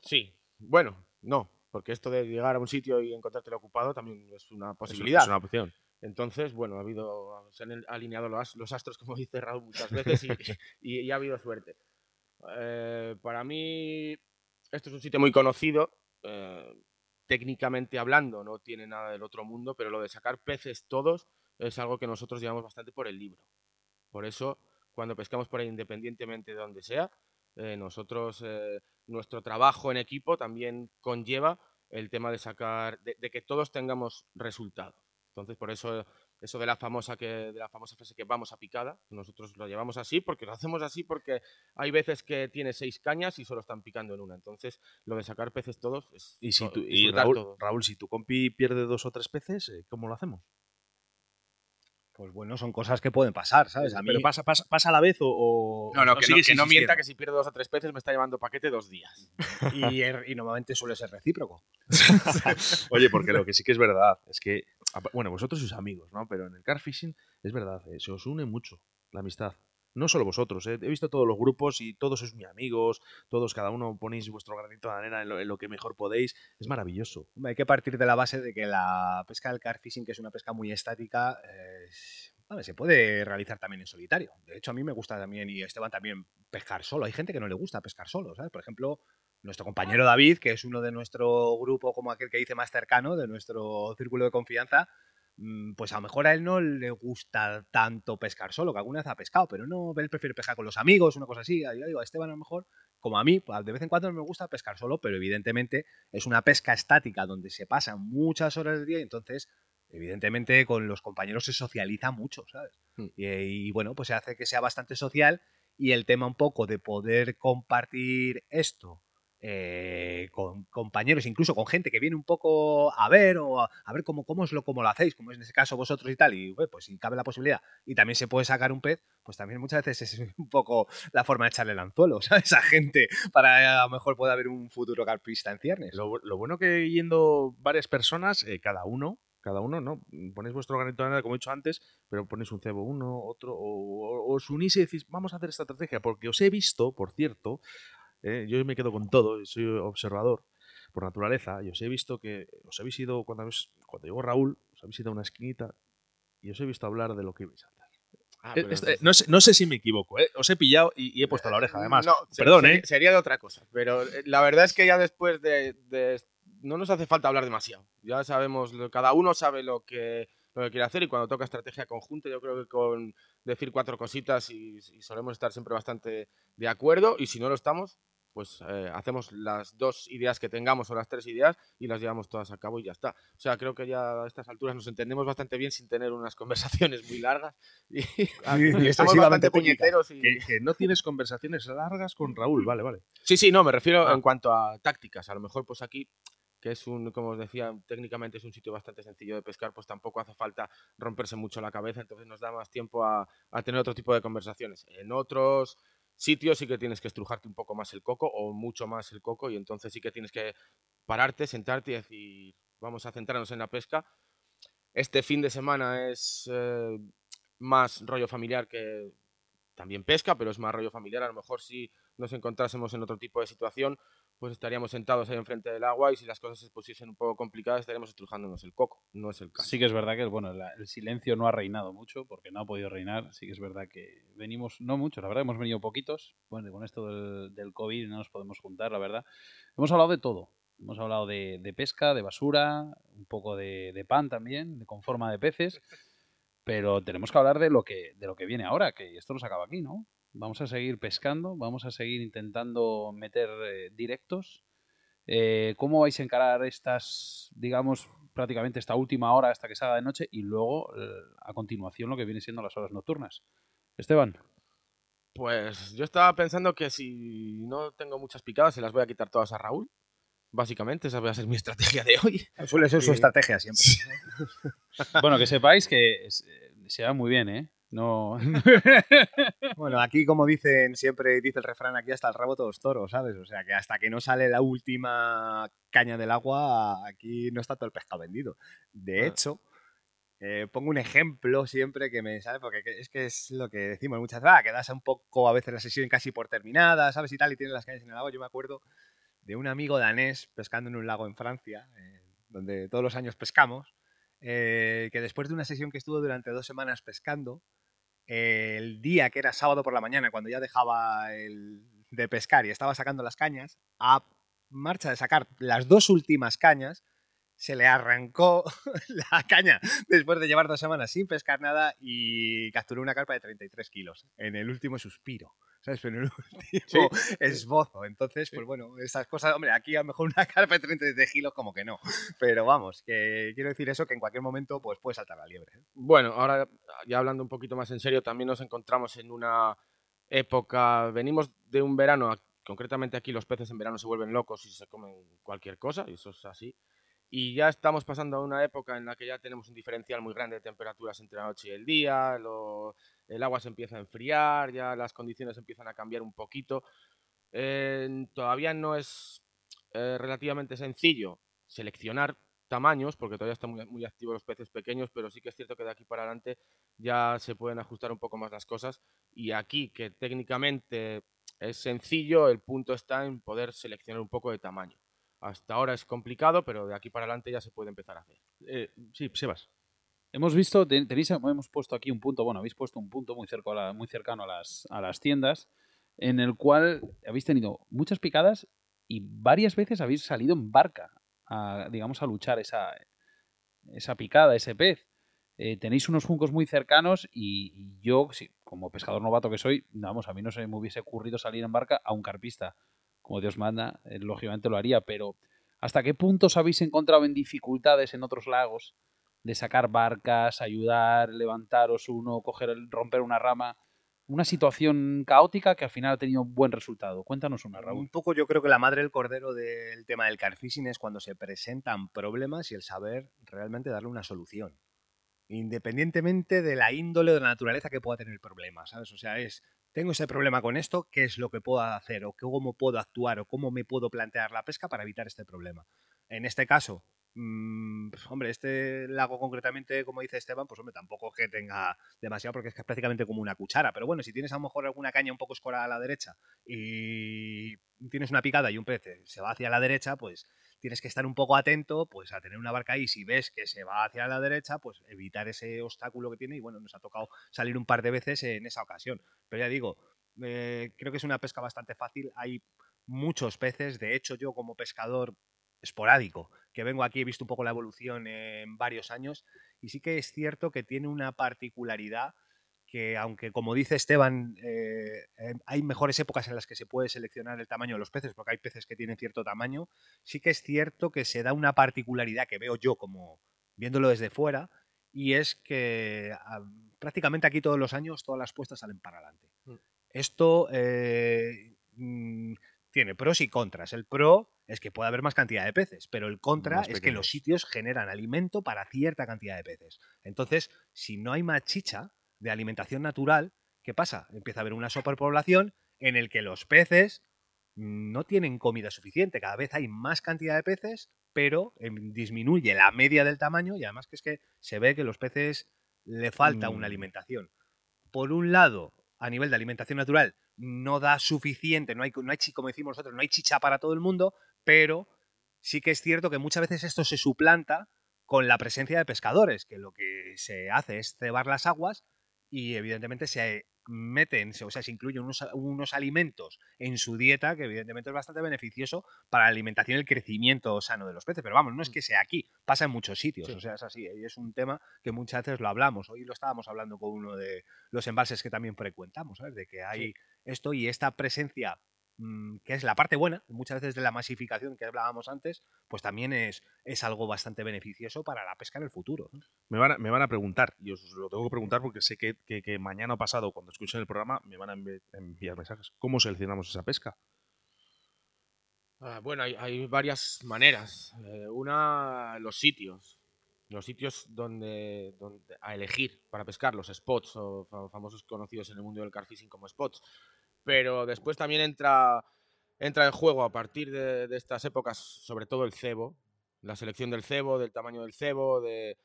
[0.05, 0.33] Sí.
[0.59, 1.51] Bueno, no.
[1.72, 5.22] Porque esto de llegar a un sitio y encontrarte ocupado también es una posibilidad.
[5.22, 5.72] Es una opción.
[6.01, 10.26] Entonces, bueno, ha habido, se han alineado los, astros, como dice Raúl, muchas veces
[10.80, 11.76] y, ha habido suerte.
[12.57, 14.12] Eh, para mí,
[14.70, 15.90] esto es un sitio muy conocido.
[16.22, 16.74] Eh,
[17.26, 21.28] técnicamente hablando, no tiene nada del otro mundo, pero lo de sacar peces todos
[21.59, 23.42] es algo que nosotros llevamos bastante por el libro.
[24.11, 24.59] Por eso,
[24.94, 27.11] cuando pescamos por ahí, independientemente de donde sea,
[27.57, 28.42] eh, nosotros,
[29.07, 31.59] nuestro trabajo en equipo también conlleva
[31.90, 35.08] el tema de sacar, de, que todos tengamos resultados.
[35.41, 36.05] Entonces, por eso
[36.41, 39.66] eso de la famosa que de la famosa frase que vamos a picada, nosotros lo
[39.66, 41.43] llevamos así porque lo hacemos así porque
[41.74, 44.34] hay veces que tiene seis cañas y solo están picando en una.
[44.36, 47.59] Entonces, lo de sacar peces todos es Y, si to- tú- y disfrutar Raúl, todos.
[47.59, 50.41] Raúl, si tu compi pierde dos o tres peces, eh, ¿cómo lo hacemos?
[52.12, 53.95] Pues bueno, son cosas que pueden pasar, ¿sabes?
[53.95, 56.26] A mí, ¿Pero pasa, pasa, pasa a la vez o, o- No, no, que, no,
[56.26, 58.70] sigues que no mienta que si pierde dos o tres peces me está llevando paquete
[58.70, 59.30] dos días.
[59.72, 61.62] y, er- y normalmente suele ser recíproco.
[62.91, 64.64] Oye, porque lo que sí que es verdad es que,
[65.12, 66.26] bueno, vosotros sois amigos, ¿no?
[66.28, 68.80] Pero en el car fishing es verdad, eh, se os une mucho
[69.12, 69.57] la amistad.
[69.95, 73.55] No solo vosotros, eh, he visto todos los grupos y todos sois muy amigos, todos,
[73.55, 76.34] cada uno ponéis vuestro granito de arena en lo, que mejor podéis.
[76.59, 77.26] Es maravilloso.
[77.45, 80.18] Hay que partir de la base de que la pesca del car fishing, que es
[80.18, 81.39] una pesca muy estática,
[82.61, 84.32] se puede realizar también en solitario.
[84.47, 87.05] De hecho, a mí me gusta también, y Esteban también, pescar solo.
[87.05, 88.51] Hay gente que no le gusta pescar solo, ¿sabes?
[88.51, 89.01] Por ejemplo,
[89.49, 93.16] nuestro compañero David, que es uno de nuestro grupo, como aquel que dice más cercano,
[93.16, 94.88] de nuestro círculo de confianza,
[95.36, 99.01] mm, pues a lo mejor a él no le gusta tanto pescar solo, que alguna
[99.01, 101.62] vez ha pescado, pero no, él prefiere pescar con los amigos, una cosa así.
[101.62, 102.66] Yo digo, a Esteban a lo mejor,
[103.01, 106.26] como a mí, pues, de vez en cuando me gusta pescar solo, pero evidentemente es
[106.26, 109.49] una pesca estática donde se pasan muchas horas del día y entonces,
[109.88, 112.78] evidentemente, con los compañeros se socializa mucho, ¿sabes?
[112.96, 113.07] Mm.
[113.16, 113.26] Y,
[113.68, 115.40] y, bueno, pues se hace que sea bastante social
[115.78, 119.01] y el tema un poco de poder compartir esto
[119.41, 124.03] eh, con compañeros, incluso con gente que viene un poco a ver o a, ver
[124.03, 126.34] cómo, cómo, es lo, cómo lo hacéis, como es en ese caso vosotros y tal,
[126.34, 129.61] y pues si cabe la posibilidad y también se puede sacar un pez, pues también
[129.61, 132.18] muchas veces es un poco la forma de echarle el anzuelo.
[132.59, 135.95] A gente para a lo mejor pueda haber un futuro carpista en ciernes.
[135.95, 140.01] Lo, lo bueno que yendo varias personas, eh, cada uno, cada uno, ¿no?
[140.34, 143.55] Ponéis vuestro granito de arena, como he dicho antes, pero ponéis un cebo uno, otro,
[143.57, 147.12] o os unís y decís, vamos a hacer esta estrategia, porque os he visto, por
[147.12, 147.61] cierto,
[148.23, 150.43] eh, yo me quedo con todo, soy observador
[150.93, 154.59] por naturaleza, y os he visto que os habéis ido, cuando, habéis- cuando llegó Raúl,
[154.73, 155.75] os habéis ido a una esquinita
[156.41, 157.79] y os he visto hablar de lo que ibais a hacer.
[158.41, 160.31] Ah, Eh, pero este- no, sé, no sé si me equivoco, ¿eh?
[160.37, 162.07] os he pillado y, y he puesto la oreja, además.
[162.07, 162.83] No, Perdón, sería, ¿eh?
[162.85, 163.66] Sería de otra cosa.
[163.73, 166.21] Pero eh, la verdad es que ya después de, de-
[166.62, 167.85] No nos hace falta hablar demasiado.
[168.03, 171.87] Ya sabemos, cada uno sabe lo que, lo que quiere hacer y cuando toca estrategia
[171.87, 173.14] conjunta, yo creo que con
[173.45, 177.16] decir cuatro cositas y, y solemos estar siempre bastante de acuerdo.
[177.19, 177.99] Y si no lo estamos,
[178.33, 182.29] pues eh, hacemos las dos ideas que tengamos o las tres ideas y las llevamos
[182.29, 183.11] todas a cabo y ya está.
[183.11, 186.35] O sea, creo que ya a estas alturas nos entendemos bastante bien sin tener unas
[186.83, 187.55] conversaciones muy largas.
[187.91, 188.01] Y,
[188.45, 189.51] somos excesivamente bastante técnicas.
[189.51, 193.03] puñeteros y, Que, que no tienes conversaciones largas con Raúl, vale, vale.
[193.22, 194.12] Sí, sí, no, me refiero Ah.
[194.14, 195.29] en cuanto a tácticas.
[195.29, 196.09] A lo mejor, pues aquí,
[196.61, 199.87] que es un, como os decía, técnicamente es un sitio bastante sencillo de pescar, pues
[199.87, 203.81] tampoco hace falta romperse mucho la cabeza, entonces nos da más tiempo a, a tener
[203.81, 204.85] otro tipo de conversaciones.
[204.89, 205.76] En otros
[206.19, 209.23] sitios sí que tienes que estrujarte un poco más el coco o mucho más el
[209.23, 210.53] coco y entonces sí que tienes que
[211.07, 214.05] pararte, sentarte y decir, vamos a centrarnos en la pesca.
[214.93, 216.99] Este fin de semana es eh,
[217.61, 219.12] más rollo familiar que
[219.77, 221.23] también pesca, pero es más rollo familiar.
[221.23, 223.97] A lo mejor si nos encontrásemos en otro tipo de situación,
[224.39, 227.34] pues estaríamos sentados ahí enfrente del agua y si las cosas se pusiesen un poco
[227.36, 229.03] complicadas estaríamos estrujándonos el coco.
[229.12, 229.68] No es el caso.
[229.68, 232.61] Sí que es verdad que bueno, la- el silencio no ha reinado mucho, porque no
[232.61, 233.32] ha podido reinar.
[233.34, 236.36] Sí que es verdad que venimos, no mucho, la verdad, hemos venido poquitos.
[236.51, 239.24] Bueno, con esto del, del COVID no nos podemos juntar, la verdad.
[239.76, 240.51] Hemos hablado de todo.
[240.78, 242.84] Hemos hablado de, de pesca, de basura,
[243.16, 245.80] un poco de, de pan también, de con forma de peces.
[246.64, 249.39] Pero tenemos que hablar de lo que, de lo que viene ahora, que esto no
[249.41, 250.07] se acaba aquí, ¿no?
[250.33, 254.64] Vamos a seguir pescando, vamos a seguir intentando meter eh, directos.
[255.26, 260.03] Eh, ¿Cómo vais a encarar estas, digamos, prácticamente esta última hora hasta que salga de
[260.03, 261.09] noche y luego eh,
[261.43, 263.43] a continuación lo que viene siendo las horas nocturnas?
[263.97, 264.39] Esteban,
[265.35, 269.29] Pues yo estaba pensando que si no tengo muchas picadas se las voy a quitar
[269.31, 269.91] todas a Raúl.
[270.51, 272.47] Básicamente, esa va a ser mi estrategia de hoy.
[272.66, 273.85] Suele ser su estrategia siempre.
[275.20, 277.70] bueno, que sepáis que se va muy bien, ¿eh?
[277.91, 278.39] No,
[279.76, 283.36] Bueno, aquí como dicen siempre, dice el refrán, aquí hasta el rabo todos toros, ¿sabes?
[283.36, 287.76] O sea que hasta que no sale la última caña del agua, aquí no está
[287.76, 288.57] todo el pescado vendido.
[288.93, 289.26] De Ah.
[289.26, 289.61] hecho,
[290.41, 293.78] eh, pongo un ejemplo siempre que me sale, porque que- es que es lo que
[293.78, 297.11] decimos muchas veces, ah, que das un poco a veces la sesión casi por terminada,
[297.12, 297.32] ¿sabes?
[297.32, 298.30] Y tal, y tienes las cañas en el agua.
[298.30, 298.82] Yo me acuerdo
[299.43, 302.20] de un amigo danés pescando en un lago en Francia, eh,
[302.51, 303.95] donde todos los años pescamos,
[304.43, 307.62] eh, que después de una sesión que estuvo durante dos semanas pescando,
[308.29, 312.95] el día que era sábado por la mañana, cuando ya dejaba de pescar y estaba
[312.95, 314.22] sacando las cañas, a
[314.68, 317.03] marcha de sacar las dos últimas cañas,
[317.57, 318.64] se le arrancó
[319.09, 323.41] la caña después de llevar dos semanas sin pescar nada y capturó una carpa de
[323.41, 325.55] 33 kilos en el último suspiro.
[325.81, 326.01] ¿Sabes?
[326.01, 326.31] Pero el
[326.72, 327.09] último
[327.41, 328.05] esbozo.
[328.05, 331.55] Entonces, pues bueno, esas cosas, hombre, aquí a lo mejor una carpa de 33 kilos
[331.55, 331.99] como que no.
[332.39, 335.72] Pero vamos, que quiero decir eso, que en cualquier momento pues puede saltar la liebre.
[335.76, 335.83] ¿eh?
[335.95, 336.68] Bueno, ahora
[337.07, 339.76] ya hablando un poquito más en serio, también nos encontramos en una
[340.29, 344.70] época, venimos de un verano, concretamente aquí los peces en verano se vuelven locos y
[344.70, 346.74] se comen cualquier cosa, y eso es así.
[347.31, 350.33] Y ya estamos pasando a una época en la que ya tenemos un diferencial muy
[350.33, 352.39] grande de temperaturas entre la noche y el día,
[353.29, 356.83] el agua se empieza a enfriar, ya las condiciones empiezan a cambiar un poquito.
[358.33, 359.43] todavía no es
[359.93, 362.37] eh, relativamente sencillo seleccionar
[362.68, 365.74] tamaños, porque todavía están muy, muy, activos los peces pequeños, pero sí que es cierto
[365.76, 366.59] que de aquí para adelante
[366.99, 369.01] ya se pueden ajustar un poco más las cosas.
[369.33, 371.22] Y aquí, que técnicamente
[371.59, 374.97] es sencillo, el punto está en poder seleccionar un poco de tamaño.
[375.41, 378.39] Hasta ahora es complicado, pero de aquí para adelante ya se puede empezar a hacer.
[378.66, 379.70] Eh, sí, Sebas.
[380.32, 383.93] Hemos visto, tenéis, hemos puesto aquí un punto, bueno, habéis puesto un punto muy, cerca,
[383.95, 385.68] muy cercano a las, a las tiendas,
[386.18, 388.68] en el cual habéis tenido muchas picadas
[389.07, 391.11] y varias veces habéis salido en barca,
[391.47, 392.95] a, digamos, a luchar esa,
[393.93, 395.07] esa picada, ese pez.
[395.57, 398.28] Eh, tenéis unos juncos muy cercanos y, yo,
[398.62, 401.72] como pescador novato que soy, vamos, a mí no se me hubiese ocurrido salir en
[401.72, 402.76] barca a un carpista
[403.29, 405.37] como Dios manda, eh, lógicamente lo haría, pero
[405.83, 408.97] ¿hasta qué puntos habéis encontrado en dificultades en otros lagos
[409.43, 413.76] de sacar barcas, ayudar, levantaros uno, coger, romper una rama?
[414.29, 417.22] Una situación caótica que al final ha tenido un buen resultado.
[417.22, 417.99] Cuéntanos una, Raúl.
[417.99, 421.20] Un poco yo creo que la madre del cordero del tema del carfishing es cuando
[421.20, 424.74] se presentan problemas y el saber realmente darle una solución
[425.51, 429.12] independientemente de la índole o de la naturaleza que pueda tener el problema, ¿sabes?
[429.12, 429.62] O sea, es
[429.99, 433.40] tengo ese problema con esto, ¿qué es lo que puedo hacer o cómo puedo actuar
[433.40, 435.88] o cómo me puedo plantear la pesca para evitar este problema?
[436.28, 437.03] En este caso,
[437.34, 442.53] mm, pues, hombre, este lago concretamente, como dice Esteban, pues hombre, tampoco que tenga demasiado
[442.53, 445.11] porque es es prácticamente como una cuchara, pero bueno, si tienes a lo mejor alguna
[445.11, 447.76] caña un poco escorada a la derecha y
[448.09, 450.46] tienes una picada y un pez se va hacia la derecha, pues
[450.81, 453.09] tienes que estar un poco atento pues a tener una barca ahí.
[453.09, 456.57] Si ves que se va hacia la derecha, pues evitar ese obstáculo que tiene.
[456.57, 459.20] Y bueno, nos ha tocado salir un par de veces en esa ocasión.
[459.49, 459.97] Pero ya digo,
[460.43, 462.31] eh, creo que es una pesca bastante fácil.
[462.37, 462.62] Hay
[463.07, 463.99] muchos peces.
[463.99, 465.35] De hecho, yo como pescador
[465.81, 469.45] esporádico, que vengo aquí, he visto un poco la evolución en varios años.
[469.81, 472.35] Y sí que es cierto que tiene una particularidad
[472.89, 477.11] que aunque como dice Esteban, eh, eh, hay mejores épocas en las que se puede
[477.11, 479.89] seleccionar el tamaño de los peces, porque hay peces que tienen cierto tamaño,
[480.24, 483.41] sí que es cierto que se da una particularidad que veo yo como
[483.76, 484.70] viéndolo desde fuera,
[485.12, 486.61] y es que ah,
[486.99, 489.49] prácticamente aquí todos los años todas las puestas salen para adelante.
[489.66, 489.76] Mm.
[490.11, 492.55] Esto eh, mm,
[492.91, 493.93] tiene pros y contras.
[493.93, 497.12] El pro es que puede haber más cantidad de peces, pero el contra es que
[497.12, 500.01] los sitios generan alimento para cierta cantidad de peces.
[500.24, 504.26] Entonces, si no hay más chicha, de alimentación natural, ¿qué pasa?
[504.30, 507.22] Empieza a haber una superpoblación en el que los peces
[507.74, 512.91] no tienen comida suficiente, cada vez hay más cantidad de peces, pero em, disminuye la
[512.91, 515.68] media del tamaño y además que es que se ve que los peces
[516.05, 516.91] le falta una mm.
[516.91, 517.51] alimentación.
[518.11, 522.39] Por un lado, a nivel de alimentación natural, no da suficiente, no hay, no hay,
[522.53, 524.34] como decimos nosotros, no hay chicha para todo el mundo,
[524.64, 525.09] pero
[525.61, 527.89] sí que es cierto que muchas veces esto se suplanta
[528.26, 532.05] con la presencia de pescadores, que lo que se hace es cebar las aguas
[532.51, 538.11] y evidentemente se meten, o sea, se incluyen unos, alimentos en su dieta que evidentemente
[538.11, 541.42] es bastante beneficioso para la alimentación y el crecimiento sano de los peces.
[541.42, 541.92] Pero vamos, no es mm.
[541.92, 544.03] que sea aquí, pasa en muchos sitios, o sea, es así.
[544.03, 546.11] Y es un tema que muchas veces lo hablamos.
[546.11, 549.55] Hoy lo estábamos hablando con uno de los embalses que también frecuentamos, ¿sabes?
[549.55, 550.12] De que hay
[550.44, 551.78] esto y esta presencia
[552.64, 556.33] que es la parte buena, muchas veces de la masificación que hablábamos antes, pues también
[556.33, 559.31] es, es algo bastante beneficioso para la pesca en el futuro.
[559.69, 562.16] Me, van a, me van a preguntar, y os lo tengo que preguntar porque sé
[562.16, 564.75] que, que, mañana o pasado, cuando escuchen el programa, me van a
[565.12, 565.93] enviar mensajes.
[565.99, 567.16] ¿Cómo seleccionamos esa pesca?
[569.01, 571.14] Ah, bueno, hay, hay, varias maneras.
[571.25, 573.21] Eh, una, los sitios.
[573.69, 578.83] Los sitios donde, donde a elegir para pescar, los spots, o famosos conocidos en el
[578.83, 580.03] mundo del carfishing como spots
[580.65, 582.25] pero después también entra,
[582.79, 586.17] entra en juego a partir de, estas épocas, sobre todo el cebo,
[586.63, 588.97] la selección del cebo, del tamaño del cebo, de,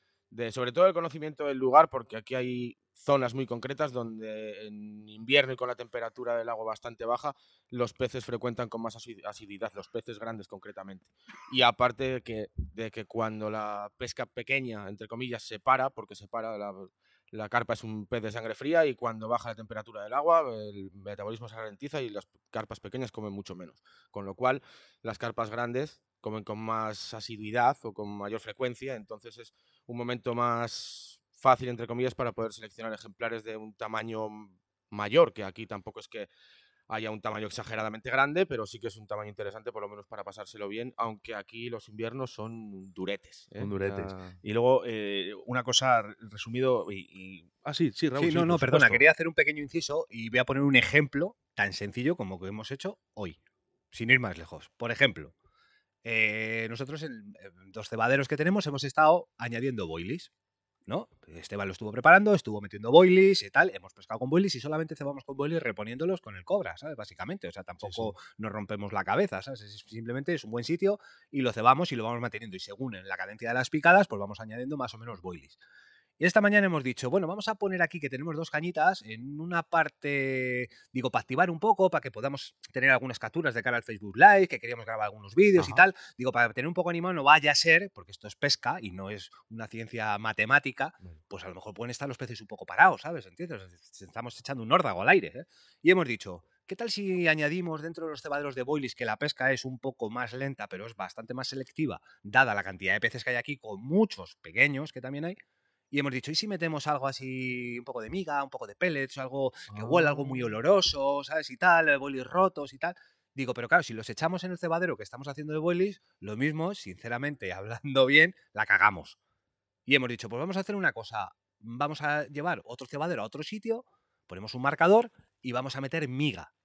[0.51, 5.53] sobre todo el conocimiento del lugar, porque aquí hay zonas muy concretas donde en invierno
[5.53, 7.35] y con la temperatura del agua bastante baja,
[7.69, 11.05] los peces frecuentan con más asiduidad, los peces grandes concretamente.
[11.51, 16.15] Y aparte de que, de que cuando la pesca pequeña, entre comillas, se para, porque
[16.15, 16.73] se para la,
[17.33, 20.43] La carpa es un pez de sangre fría y cuando baja la temperatura del agua,
[20.55, 23.83] el metabolismo se ralentiza y las carpas pequeñas comen mucho menos.
[24.11, 24.61] Con lo cual,
[25.01, 29.55] las carpas grandes comen con más asiduidad o con mayor frecuencia, entonces es
[29.87, 34.29] un momento más fácil, entre comillas, para poder seleccionar ejemplares de un tamaño
[34.91, 36.29] mayor, que aquí tampoco es que
[36.87, 40.05] haya un tamaño exageradamente grande, pero sí que es un tamaño interesante, por lo menos
[40.07, 43.47] para pasárselo bien, aunque aquí los inviernos son duretes.
[43.51, 43.59] ¿eh?
[43.59, 44.13] Son duretes.
[44.41, 46.91] Y luego, eh, una cosa resumido.
[46.91, 48.27] Y, y- Ah, sí, sí, Raúl.
[48.27, 48.91] Sí, no, no, perdona, supuesto.
[48.93, 52.47] quería hacer un pequeño inciso y voy a poner un ejemplo tan sencillo como que
[52.47, 53.39] hemos hecho hoy,
[53.91, 54.69] sin ir más lejos.
[54.77, 55.33] Por ejemplo,
[56.03, 60.33] eh, nosotros en, en dos cebaderos que tenemos hemos estado añadiendo boilies,
[60.85, 61.09] ¿no?
[61.27, 64.95] Esteban lo estuvo preparando, estuvo metiendo boilies y tal, hemos pescado con boilies y solamente
[64.95, 66.95] cebamos con boilies reponiéndolos con el cobra, ¿sabes?
[66.97, 69.61] Básicamente, o sea, tampoco nos rompemos la cabeza, ¿sabes?
[69.61, 70.99] Es- simplemente es un buen sitio
[71.31, 74.07] y lo cebamos y lo vamos manteniendo y según en la cadencia de las picadas,
[74.07, 75.57] pues vamos añadiendo más o menos boilies.
[76.23, 79.41] Y esta mañana hemos dicho, bueno, vamos a poner aquí que tenemos dos cañitas en
[79.41, 83.75] una parte, digo, para activar un poco, para que podamos tener algunas capturas de cara
[83.75, 85.93] al Facebook Live, que queríamos grabar algunos vídeos y tal.
[86.17, 88.91] Digo, para tener un poco animado, no vaya a ser, porque esto es pesca y
[88.91, 90.93] no es una ciencia matemática,
[91.27, 93.25] pues a lo mejor pueden estar los peces un poco parados, ¿sabes?
[93.25, 93.61] ¿Entiendes?
[93.99, 95.33] Estamos echando un órdago al aire.
[95.35, 95.43] ¿eh?
[95.81, 99.17] Y hemos dicho, ¿qué tal si añadimos dentro de los cebaderos de boilies que la
[99.17, 103.01] pesca es un poco más lenta, pero es bastante más selectiva, dada la cantidad de
[103.01, 105.35] peces que hay aquí, con muchos pequeños que también hay?
[105.93, 108.75] Y hemos dicho, ¿y si metemos algo así, un poco de miga, un poco de
[108.75, 111.51] pellets, algo que huela, algo muy oloroso, ¿sabes?
[111.51, 112.95] Y tal, boilies rotos y tal.
[113.35, 116.35] Digo, pero claro, si los echamos en el cebadero que estamos haciendo de boilies, lo
[116.35, 119.19] mismo, sinceramente, hablando bien, la cagamos.
[119.85, 121.29] Y hemos dicho, pues vamos a hacer una cosa,
[121.59, 123.85] vamos a llevar otro cebadero a otro sitio,
[124.25, 125.11] ponemos un marcador
[125.43, 126.55] y vamos a meter miga.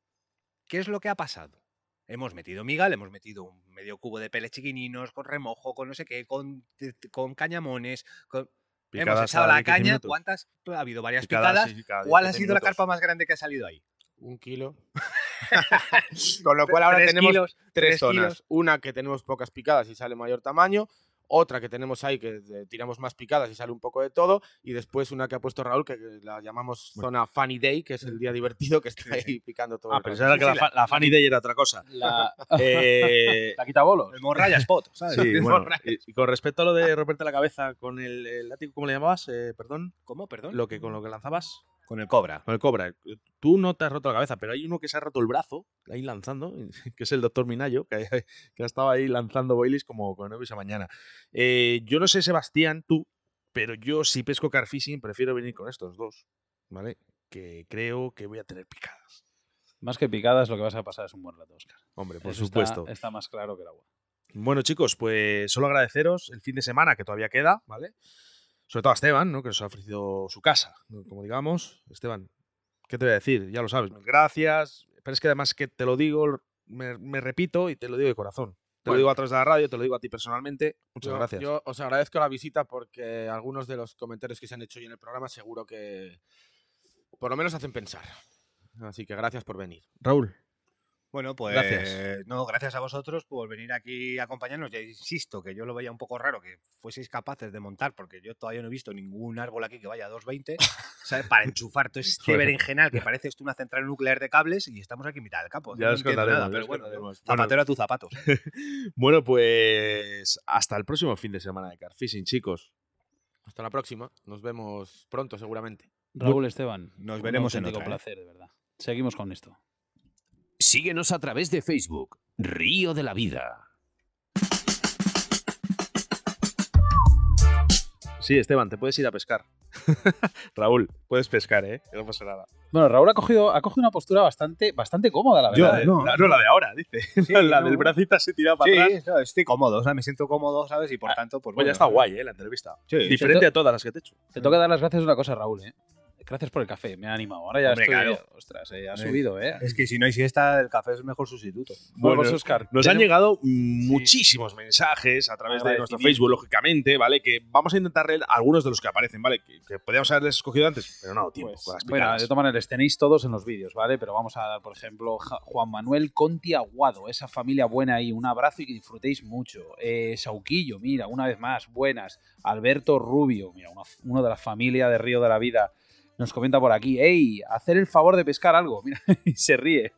[0.68, 1.62] ¿Qué es lo que ha pasado?
[2.06, 5.88] Hemos metido miga, le hemos metido un medio cubo de peles chiquininos, con remojo, con
[5.88, 6.66] no sé qué, con,
[7.10, 8.48] con cañamones, con...
[8.93, 10.09] hemos echado la 15 caña, minutos.
[10.09, 10.49] ¿cuántas?
[10.66, 11.70] Ha habido varias Picadas, picadas.
[11.70, 13.82] sí, cada ¿Cuál ha 15 sido la carpa más grande que ha salido ahí?
[14.20, 14.74] Un kilo.
[16.45, 18.24] Con lo cual ahora Tres tenemos kilos, tres tres zonas.
[18.34, 18.45] kilos.
[18.49, 20.89] Una que tenemos pocas picadas y sale mayor tamaño.
[21.30, 24.40] Otra que tenemos ahí que eh, tiramos más picadas y sale un poco de todo.
[24.62, 28.02] Y después una que ha puesto Raúl que la llamamos zona Funny Day, que es
[28.04, 30.88] el día divertido que está ahí picando todo Ah, Sí, que sí, la, fa- la
[30.88, 31.84] Funny Day era otra cosa.
[31.88, 34.12] La, Eh, la quita bolos.
[34.14, 35.14] El morraya spot, ¿sabes?
[35.16, 35.82] sí, El bueno, morralla.
[35.84, 38.86] y, y con respecto a lo de romperte la cabeza con el, el látigo, ¿cómo
[38.86, 39.28] le llamabas?
[39.28, 39.94] Eh, perdón.
[40.04, 40.26] ¿Cómo?
[40.28, 40.56] Perdón.
[40.56, 41.62] Lo que, con lo que lanzabas.
[41.89, 42.43] Con el cobra.
[42.45, 42.95] Con el cobra.
[43.41, 45.26] Tú no te has roto la cabeza, pero hay uno que se ha roto el
[45.26, 46.53] brazo ahí lanzando,
[46.97, 48.07] que es el doctor Minayo, que,
[48.55, 50.86] que ha estado ahí lanzando boilies como con no esa mañana.
[51.32, 53.09] Eh, yo no sé, Sebastián, tú,
[53.55, 56.26] pero yo si pesco carfishing prefiero venir con estos dos,
[56.68, 56.99] ¿vale?
[57.30, 59.24] Que creo que voy a tener picadas.
[59.80, 61.78] Más que picadas, lo que vas a pasar es un buen rato, Oscar.
[61.95, 62.82] Hombre, por Eso supuesto.
[62.82, 63.84] Está, está más claro que el agua.
[64.34, 67.95] Bueno, chicos, pues solo agradeceros el fin de semana que todavía queda, ¿vale?
[68.68, 69.42] Sobre todo a Esteban, ¿no?
[69.42, 71.02] Que nos ha ofrecido su casa, ¿no?
[71.04, 71.82] como digamos.
[71.90, 72.30] Esteban,
[72.88, 73.50] ¿qué te voy a decir?
[73.50, 74.86] Ya lo sabes, gracias.
[75.02, 78.08] Pero es que además que te lo digo, me, me repito y te lo digo
[78.08, 78.56] de corazón.
[78.82, 80.76] Te lo digo a través de la radio, te lo digo a ti personalmente.
[80.94, 81.42] Muchas Yo- gracias.
[81.42, 84.86] Yo os agradezco la visita porque algunos de los comentarios que se han hecho hoy
[84.86, 86.20] en el programa seguro que
[87.18, 88.04] por lo menos hacen pensar.
[88.80, 89.82] Así que gracias por venir.
[90.00, 90.34] Raúl,
[91.11, 92.26] Bueno, pues Gracias.
[92.26, 94.70] no, gracias a vosotros por venir aquí a acompañarnos.
[94.70, 98.20] Ya insisto que yo lo veía un poco raro que fueseis capaces de montar, porque
[98.20, 100.56] yo todavía no he visto ningún árbol aquí que vaya a 220,
[101.02, 101.26] ¿sabes?
[101.26, 105.06] Para enchufar todo este berenjenal que parece esto una central nuclear de cables y estamos
[105.06, 105.74] aquí en mitad del campo.
[105.78, 107.22] Ya no os contaremos, nada, pero bueno, contaremos.
[107.24, 107.36] Bueno.
[107.36, 108.12] zapatero a tus zapatos.
[108.94, 112.72] bueno, pues hasta el próximo fin de semana de Carfishing, chicos.
[113.46, 114.12] Hasta la próxima.
[114.26, 115.90] Nos vemos pronto seguramente.
[116.12, 117.86] Raúl Esteban, Nos veremos en otra, ¿eh?
[117.86, 118.48] placer, de verdad.
[118.78, 119.56] Seguimos con esto.
[120.70, 123.64] Síguenos a través de Facebook, Río de la Vida.
[128.20, 129.46] Sí, Esteban, te puedes ir a pescar.
[130.54, 131.80] Raúl, puedes pescar, ¿eh?
[131.90, 132.44] Que no pasa nada.
[132.70, 135.80] Bueno, Raúl ha cogido, ha cogido una postura bastante, bastante cómoda, la Yo, verdad.
[135.80, 135.86] ¿eh?
[135.86, 137.00] no, la, no, la de ahora, dice.
[137.44, 137.68] la no.
[137.68, 139.06] del bracito así tirado para Sí, atrás.
[139.06, 140.92] no, estoy cómodo, o sea, me siento cómodo, ¿sabes?
[140.92, 142.24] Y por Ah, tanto, pues Pues ya bueno, está guay, ¿eh?
[142.24, 142.76] La entrevista.
[142.84, 144.14] Sí, Diferente a todas las que te he hecho.
[144.34, 145.72] Te toca dar las gracias a una cosa, Raúl, ¿eh?
[146.28, 147.42] Gracias por el café, me ha animado.
[147.42, 147.94] Ahora ya Hombre, estoy.
[147.94, 148.18] claro.
[148.36, 149.54] Ostras, eh, ha Hombre, subido, ¿eh?
[149.62, 151.72] Es que si no hay siesta, el café es el mejor sustituto.
[151.96, 155.98] Bueno, Bueno, Oscar, Nos han llegado muchísimos mensajes a través de nuestro.
[155.98, 157.20] Facebook, lógicamente, ¿vale?
[157.20, 159.40] Que vamos a intentar leer algunos de los que aparecen, ¿vale?
[159.40, 162.36] Que, que podíamos haberles escogido antes, pero no tiempo Pues, con las bueno, de todas
[162.36, 163.98] maneras, tenéis todos en los vídeos, ¿vale?
[163.98, 168.26] Pero vamos a dar, por ejemplo, Juan Manuel Conti Aguado, esa familia buena ahí, un
[168.26, 169.60] abrazo y que disfrutéis mucho.
[169.80, 172.20] Eh, Sauquillo, mira, una vez más, buenas.
[172.44, 173.70] Alberto Rubio, mira,
[174.04, 175.72] uno de la familia de Río de la Vida,
[176.18, 177.40] nos comenta por aquí, ¡Ey!
[177.48, 179.92] Hacer el favor de pescar algo, mira, y se ríe.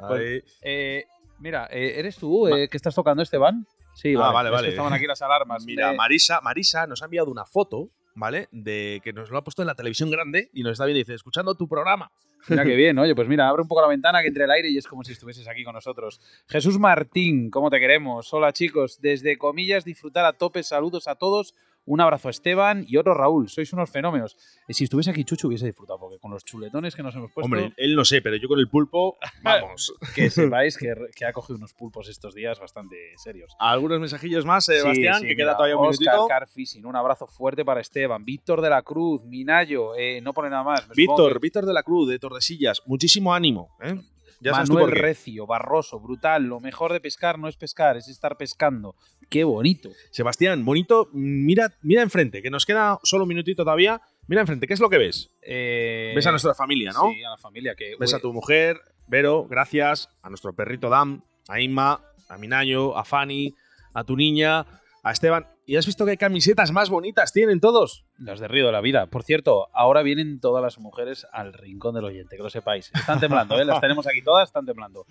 [0.00, 0.42] Ahí.
[0.62, 1.04] Eh,
[1.38, 3.66] mira, eh, ¿eres tú eh, que estás tocando, Esteban?
[3.94, 4.68] Sí, Ah, vale, vale.
[4.70, 5.64] Estaban aquí las alarmas.
[5.64, 8.48] Mira, Eh, Marisa, Marisa nos ha enviado una foto, ¿vale?
[8.52, 11.02] De que nos lo ha puesto en la televisión grande y nos está viendo y
[11.02, 12.10] dice, escuchando tu programa.
[12.48, 14.68] Mira qué bien, oye, pues mira, abre un poco la ventana que entre el aire
[14.70, 16.20] y es como si estuvieses aquí con nosotros.
[16.46, 18.32] Jesús Martín, ¿cómo te queremos?
[18.34, 21.54] Hola chicos, desde comillas, disfrutar a tope, saludos a todos.
[21.86, 24.36] Un abrazo a Esteban y otro Raúl, sois unos fenómenos.
[24.68, 27.46] Y si estuviese aquí Chucho hubiese disfrutado, porque con los chuletones que nos hemos puesto...
[27.46, 29.94] Hombre, él no sé, pero yo con el pulpo, vamos.
[30.14, 33.54] que sepáis que, que ha cogido unos pulpos estos días bastante serios.
[33.58, 36.28] Algunos mensajillos más, Sebastián, Sí, sí, que queda todavía un Oscar minutito.
[36.28, 38.24] Carfishing, un abrazo fuerte para Esteban.
[38.24, 40.88] Víctor de la Cruz, Minayo, eh, no pone nada más.
[40.88, 43.76] Víctor, Víctor de la Cruz, de Tordesillas, muchísimo ánimo.
[43.80, 43.94] ¿eh?
[44.40, 44.90] Ya Manuel.
[44.92, 46.44] Recio, Barroso, brutal.
[46.44, 48.94] Lo mejor de pescar no es pescar, es estar pescando.
[49.28, 49.90] Qué bonito.
[50.10, 54.00] Sebastián, bonito, mira, mira enfrente, que nos queda solo un minutito todavía.
[54.28, 55.30] Mira enfrente, ¿qué es lo que ves?
[55.42, 57.10] Eh, Ves a nuestra familia, ¿no?
[57.10, 57.74] Sí, a la familia.
[57.74, 62.38] Que, Ves uy, a tu mujer, Vero, gracias, a nuestro perrito Dam, a Inma, a
[62.38, 63.54] Minayo, a Fanny,
[63.94, 64.66] a tu niña,
[65.02, 65.46] a Esteban.
[65.68, 68.04] ¿Y has visto qué camisetas más bonitas tienen todos?
[68.18, 69.06] Las de Río de la Vida.
[69.08, 72.92] Por cierto, ahora vienen todas las mujeres al rincón del oyente, que lo sepáis.
[72.94, 73.64] Están temblando, ¿eh?
[73.64, 75.04] Las tenemos aquí todas, están temblando.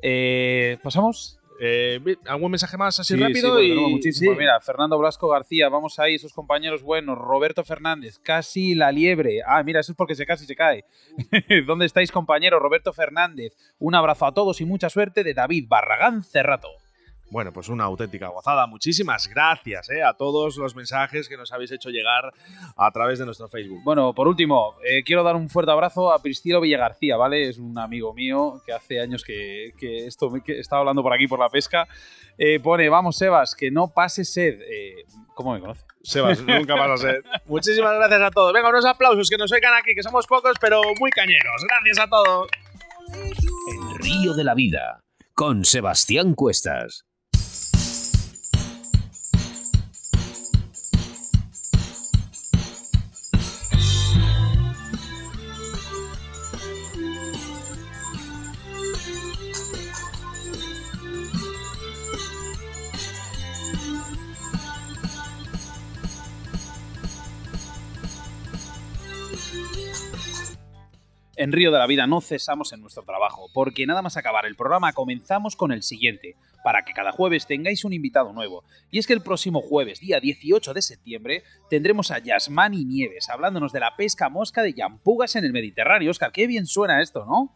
[0.00, 1.40] Eh, ¿Pasamos?
[1.58, 3.58] Eh, ¿Algún mensaje más así Sí, rápido?
[3.58, 3.74] sí, y...
[3.74, 4.32] muchísimo.
[4.32, 4.38] sí.
[4.38, 7.18] Mira, Fernando Blasco García, vamos ahí, esos compañeros buenos.
[7.18, 9.40] Roberto Fernández, casi la liebre.
[9.44, 10.84] Ah, mira, eso es porque se casi se cae.
[11.66, 12.60] ¿Dónde estáis, compañeros?
[12.62, 13.54] Roberto Fernández.
[13.78, 16.68] Un abrazo a todos y mucha suerte de David Barragán Cerrato.
[17.30, 18.66] Bueno, pues una auténtica gozada.
[18.66, 22.32] Muchísimas gracias eh, a todos los mensajes que nos habéis hecho llegar
[22.76, 23.82] a través de nuestro Facebook.
[23.84, 27.48] Bueno, por último, eh, quiero dar un fuerte abrazo a Pristilo Villagarcía, ¿vale?
[27.48, 31.26] Es un amigo mío que hace años que, que esto que estaba hablando por aquí
[31.26, 31.88] por la pesca.
[32.38, 34.60] Eh, pone, vamos, Sebas, que no pase sed.
[34.60, 35.04] Eh,
[35.34, 35.84] ¿Cómo me conoce?
[36.02, 37.24] Sebas, nunca vas a ser.
[37.46, 38.52] Muchísimas gracias a todos.
[38.52, 41.64] Venga, unos aplausos que nos oigan aquí, que somos pocos, pero muy cañeros.
[41.66, 42.48] Gracias a todos.
[43.72, 45.02] El río de la vida,
[45.34, 47.06] con Sebastián Cuestas.
[71.46, 74.56] En Río de la Vida no cesamos en nuestro trabajo, porque nada más acabar el
[74.56, 76.34] programa comenzamos con el siguiente,
[76.64, 78.64] para que cada jueves tengáis un invitado nuevo.
[78.90, 83.72] Y es que el próximo jueves, día 18 de septiembre, tendremos a Yasmani Nieves hablándonos
[83.72, 86.10] de la pesca mosca de yampugas en el Mediterráneo.
[86.10, 87.54] Oscar, qué bien suena esto, ¿no?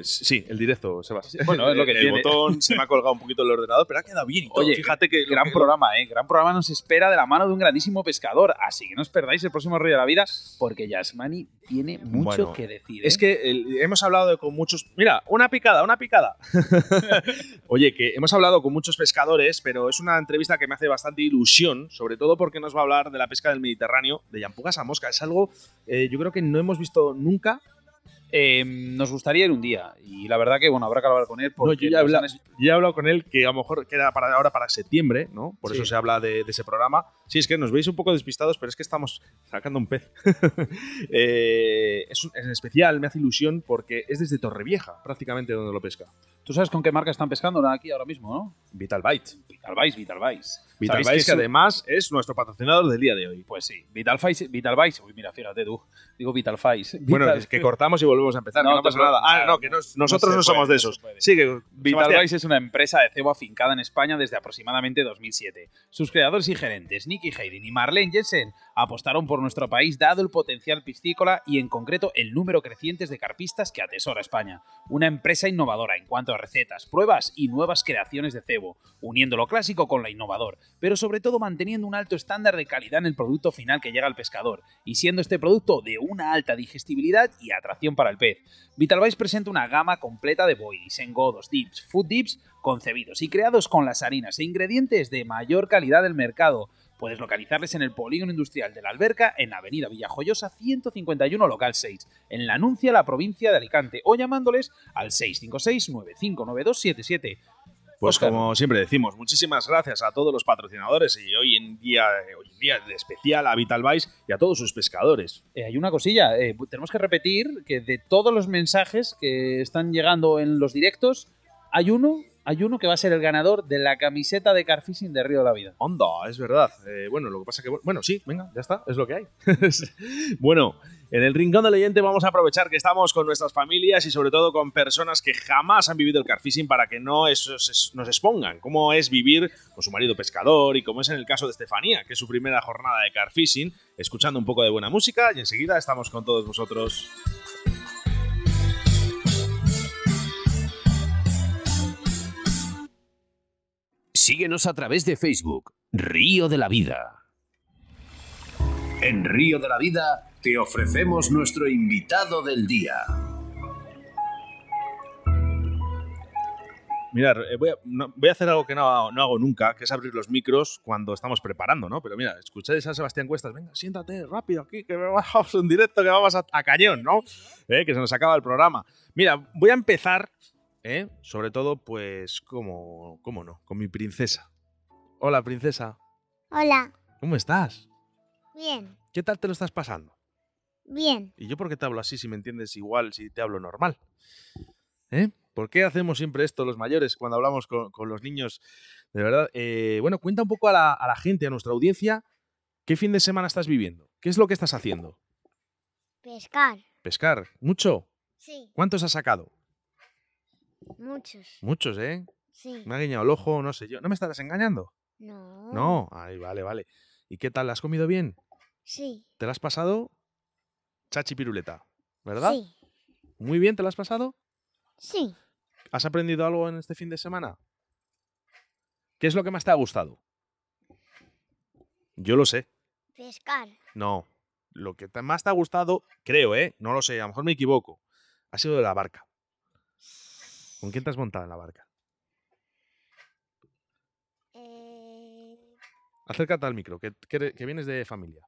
[0.00, 1.36] Es- sí, el directo, Sebas.
[1.46, 2.22] Bueno, es lo que el tiene.
[2.22, 4.44] botón se me ha colgado un poquito el ordenador, pero ha quedado bien.
[4.44, 4.58] y todo.
[4.64, 5.24] Oye, fíjate que.
[5.24, 6.06] Gran que- programa, ¿eh?
[6.06, 8.54] Gran programa nos espera de la mano de un grandísimo pescador.
[8.60, 10.24] Así que no os perdáis el próximo Río de la Vida,
[10.58, 13.02] porque Yasmani tiene mucho Bueno, que decir.
[13.04, 13.06] ¿eh?
[13.08, 14.86] Es que el- hemos hablado de- con muchos.
[14.96, 16.36] Mira, una picada, una picada.
[17.68, 21.22] Oye, que hemos hablado con muchos pescadores, pero es una entrevista que me hace bastante
[21.22, 24.78] ilusión, sobre todo porque nos va a hablar de la pesca del Mediterráneo, de yampugas
[24.78, 25.08] a mosca.
[25.08, 25.50] Es algo,
[25.86, 27.60] eh, yo creo que no hemos visto nunca.
[28.30, 29.94] Eh, nos gustaría ir un día.
[30.04, 31.48] Y la verdad que, bueno, habrá que hablar con él.
[31.50, 33.44] No, Porque yo, ya he nos habla- han es- yo he hablado con él que
[33.44, 35.56] a lo mejor queda para ahora para septiembre, ¿no?
[35.60, 37.06] Por eso se habla de, de ese programa.
[37.26, 40.10] Sí, es que nos veis un poco despistados, pero es que estamos sacando un pez.
[41.10, 45.80] Eh, es un- en especial me hace ilusión porque es desde Torrevieja, prácticamente donde lo
[45.80, 46.04] pesca.
[46.48, 48.54] ¿Tú sabes con qué marca están pescando aquí ahora mismo, no?
[48.72, 49.32] Vital Bite.
[49.46, 50.60] Vitalvice, Vitalvice.
[50.80, 53.44] Vital ¿Sabéis Bite, que que, además es nuestro patrocinador del día de hoy.
[53.46, 55.02] Pues sí, Vitalvice, Vitalvice.
[55.02, 55.78] Uy, mira, fíjate tú.
[56.18, 57.00] Digo Vitalvice.
[57.02, 59.20] Bueno, Vital- es que cortamos y volvemos a empezar, No, que no te pasa nada.
[59.22, 60.98] Ah, no, que nos- no nosotros no, puede, somos de esos.
[61.18, 61.62] Sigue, Sebastián.
[61.82, 65.68] Vitalvice es una empresa de cebo afincada en España desde aproximadamente 2007.
[65.90, 70.30] Sus creadores y gerentes, Nicky Hayden y Marlene Jensen, apostaron por nuestro país dado el
[70.30, 74.62] potencial piscícola y en concreto el número creciente de carpistas que atesora España.
[74.88, 79.46] Una empresa innovadora en cuanto a recetas, pruebas y nuevas creaciones de cebo, uniendo lo
[79.46, 83.14] clásico con lo innovador, pero sobre todo manteniendo un alto estándar de calidad en el
[83.14, 87.52] producto final que llega al pescador, y siendo este producto de una alta digestibilidad y
[87.52, 88.38] atracción para el pez.
[88.76, 93.84] Vitalvice presenta una gama completa de boilies, engodos, dips, food dips concebidos y creados con
[93.84, 96.68] las harinas e ingredientes de mayor calidad del mercado.
[96.98, 102.08] Puedes localizarles en el polígono industrial de la Alberca, en avenida Villajoyosa 151, local 6,
[102.28, 107.38] en la Anuncia, la provincia de Alicante, o llamándoles al 656-959277.
[108.00, 112.04] Pues como siempre decimos, muchísimas gracias a todos los patrocinadores y hoy en día,
[112.38, 115.42] hoy en día de especial a Vital Vice y a todos sus pescadores.
[115.54, 119.92] Eh, hay una cosilla, eh, tenemos que repetir que de todos los mensajes que están
[119.92, 121.26] llegando en los directos,
[121.72, 125.12] hay uno hay uno que va a ser el ganador de la camiseta de Carfishing
[125.12, 125.74] de Río de la Vida.
[125.78, 126.70] Onda, es verdad.
[126.86, 127.68] Eh, bueno, lo que pasa que.
[127.82, 129.26] Bueno, sí, venga, ya está, es lo que hay.
[130.40, 130.76] bueno,
[131.10, 134.30] en el Rincón del Leyente vamos a aprovechar que estamos con nuestras familias y sobre
[134.30, 138.92] todo con personas que jamás han vivido el carfishing para que no nos expongan cómo
[138.92, 142.12] es vivir con su marido pescador y como es en el caso de Estefanía, que
[142.12, 146.10] es su primera jornada de carfishing, escuchando un poco de buena música y enseguida estamos
[146.10, 147.08] con todos vosotros.
[154.28, 157.24] Síguenos a través de Facebook, Río de la Vida.
[159.00, 162.92] En Río de la Vida te ofrecemos nuestro invitado del día.
[167.14, 170.78] Mirad, eh, voy a, hacer algo que no, hago nunca, que es abrir los micros
[170.82, 172.02] cuando estamos preparando, ¿no?
[172.02, 176.08] Pero mira, escucháis a Sebastián Cuestas, venga, siéntate rápido aquí, que vamos en directo, que
[176.10, 177.20] vamos a, cañón, ¿no?
[177.66, 178.84] Eh, que se nos acaba el programa.
[179.14, 180.28] Mira, voy a empezar
[180.90, 181.06] ¿Eh?
[181.20, 183.60] Sobre todo, pues, como, ¿cómo no?
[183.66, 184.50] Con mi princesa.
[185.20, 185.98] Hola, princesa.
[186.48, 186.94] Hola.
[187.20, 187.90] ¿Cómo estás?
[188.54, 188.96] Bien.
[189.12, 190.16] ¿Qué tal te lo estás pasando?
[190.84, 191.34] Bien.
[191.36, 193.98] ¿Y yo por qué te hablo así si me entiendes igual si te hablo normal?
[195.10, 195.28] ¿Eh?
[195.52, 198.62] ¿Por qué hacemos siempre esto los mayores cuando hablamos con, los niños?
[199.12, 199.50] De verdad.
[199.52, 202.24] Eh, bueno, cuenta un poco a la, a la gente, a nuestra audiencia,
[202.86, 204.08] ¿qué fin de semana estás viviendo?
[204.22, 205.18] ¿Qué es lo que estás haciendo?
[206.22, 206.78] Pescar.
[207.02, 207.48] ¿Pescar?
[207.60, 208.08] ¿Mucho?
[208.38, 208.70] Sí.
[208.72, 209.52] ¿Cuántos has sacado?
[210.96, 211.58] Muchos.
[211.60, 212.24] Muchos, ¿eh?
[212.52, 212.82] Sí.
[212.86, 214.00] Me ha guiñado el ojo, no sé yo.
[214.00, 214.92] ¿No me estás engañando?
[215.18, 215.72] No.
[215.72, 216.08] No.
[216.12, 216.86] Ay, vale, vale.
[217.28, 217.66] ¿Y qué tal?
[217.66, 218.36] ¿La has comido bien?
[218.84, 219.26] Sí.
[219.36, 220.10] ¿Te la has pasado?
[221.10, 221.84] Chachi piruleta,
[222.24, 222.52] ¿verdad?
[222.52, 222.74] Sí.
[223.38, 224.34] ¿Muy bien te la has pasado?
[224.98, 225.34] Sí.
[225.92, 227.58] ¿Has aprendido algo en este fin de semana?
[229.18, 230.20] ¿Qué es lo que más te ha gustado?
[232.16, 232.68] Yo lo sé.
[233.16, 233.68] Pescar.
[233.94, 234.26] No.
[234.72, 236.74] Lo que más te ha gustado, creo, ¿eh?
[236.78, 238.00] No lo sé, a lo mejor me equivoco.
[238.50, 239.27] Ha sido de la barca.
[240.80, 241.86] ¿Con quién te has montado en la barca?
[244.54, 245.58] Eh...
[246.26, 247.14] Acércate al micro, que,
[247.64, 248.46] vienes de familia,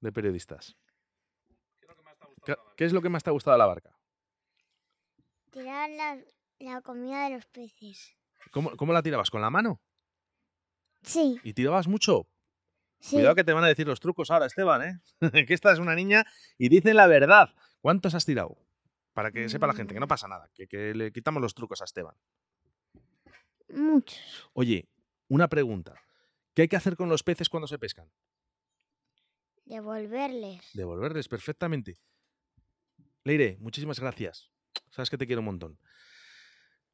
[0.00, 0.76] de periodistas.
[2.76, 3.94] ¿Qué es lo que más te ha gustado de la barca?
[5.50, 8.16] Tirar la, comida de los peces.
[8.50, 9.30] ¿Cómo, ¿Cómo, la tirabas?
[9.30, 9.80] ¿Con la mano?
[11.02, 11.38] Sí.
[11.42, 12.26] ¿Y tirabas mucho?
[13.00, 13.16] Sí.
[13.16, 15.00] Cuidado que te van a decir los trucos ahora, Esteban, ¿eh?
[15.46, 16.24] que esta es una niña
[16.56, 17.54] y dice la verdad.
[17.80, 18.58] ¿Cuántos has tirado?
[19.18, 21.86] Para que sepa la gente que no pasa nada, que, le quitamos los trucos a
[21.86, 22.14] Esteban.
[23.68, 24.48] Muchos.
[24.52, 24.88] Oye,
[25.26, 26.00] una pregunta.
[26.54, 28.08] ¿Qué hay que hacer con los peces cuando se pescan?
[29.64, 30.70] Devolverles.
[30.72, 31.98] Devolverles, perfectamente.
[33.24, 34.52] Leire, muchísimas gracias.
[34.88, 35.80] Sabes que te quiero un montón.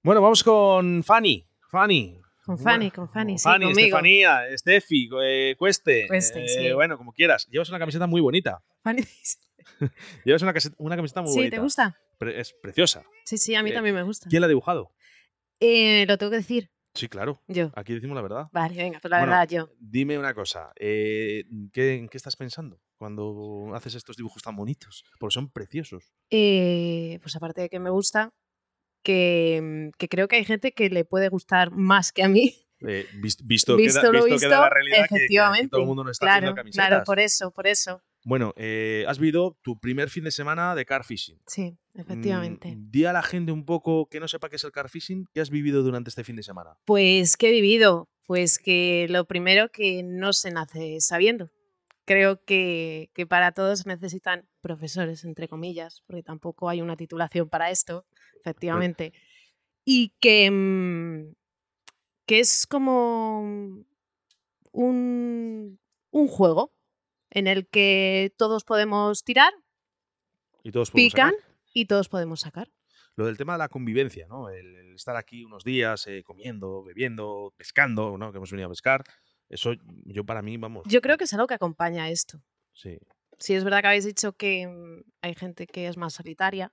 [0.03, 1.47] Bueno, vamos con Fanny.
[1.69, 2.23] Fanny.
[2.43, 3.81] Con Fanny, con Fanny, sí, Fanny, conmigo.
[3.81, 6.07] Estefanía, Estefi, eh, Cueste.
[6.09, 6.73] Cueste, eh, sí.
[6.73, 7.47] Bueno, como quieras.
[7.51, 8.65] Llevas una camiseta muy bonita.
[8.83, 9.03] Fanny,
[10.25, 11.57] Llevas una, una camiseta muy sí, bonita.
[11.57, 11.99] ¿te gusta?
[12.21, 13.05] Es preciosa.
[13.25, 14.29] Sí, sí, a mí Eh, también me gusta.
[14.29, 14.93] ¿Quién la ha dibujado?
[15.61, 16.71] Eh, lo tengo que decir.
[16.95, 17.43] Sí, claro.
[17.49, 17.73] Yo.
[17.75, 18.47] Aquí decimos la verdad.
[18.53, 19.69] Vale, venga, pues la Bueno, verdad, yo.
[19.81, 20.73] Dime una cosa.
[20.79, 25.05] eh, ¿qué, ¿En qué estás pensando cuando haces estos dibujos tan bonitos?
[25.19, 26.13] Porque son preciosos.
[26.31, 28.33] Eh, pues aparte de que me gusta,
[29.03, 32.55] que, que creo que hay gente que le puede gustar más que a mí.
[32.87, 35.69] Eh, vis- visto, Visto queda, visto queda la visto, realidad que- que, aquí efectivamente.
[35.71, 38.03] todo el mundo no está Claro, claro, por eso, por eso.
[38.25, 41.39] Bueno, eh, has vivido tu primer fin de semana de car fishing.
[41.47, 42.75] Sí, efectivamente.
[42.75, 45.27] Mm, di a la gente un poco que no sepa qué es el car fishing,
[45.35, 46.79] ¿qué has vivido durante este fin de semana?
[46.87, 48.09] Pues, ¿qué he vivido?
[48.27, 51.51] Pues que lo primero que no se nace sabiendo.
[52.07, 57.71] Creo que, que para todos necesitan profesores, entre comillas, porque tampoco hay una titulación para
[57.71, 58.07] esto,
[58.41, 59.13] efectivamente.
[59.87, 61.35] Y que, mm,
[62.25, 63.41] que es como
[64.73, 65.79] un,
[66.11, 66.74] un juego
[67.35, 69.53] en el que todos podemos tirar,
[70.63, 71.55] Y todos podemos pican sacar.
[71.75, 72.73] y todos podemos sacar.
[73.17, 74.49] Lo del tema de la convivencia, ¿no?
[74.49, 78.33] El, el estar aquí unos días eh, comiendo, bebiendo, pescando, ¿no?
[78.33, 79.05] Que hemos venido a pescar.
[79.49, 79.73] Eso
[80.07, 80.85] yo para mí, vamos.
[80.89, 82.41] Yo creo que es algo que acompaña a esto.
[82.73, 82.99] Sí.
[83.39, 86.73] Sí, es verdad que habéis dicho que mm, hay gente que es más solitaria,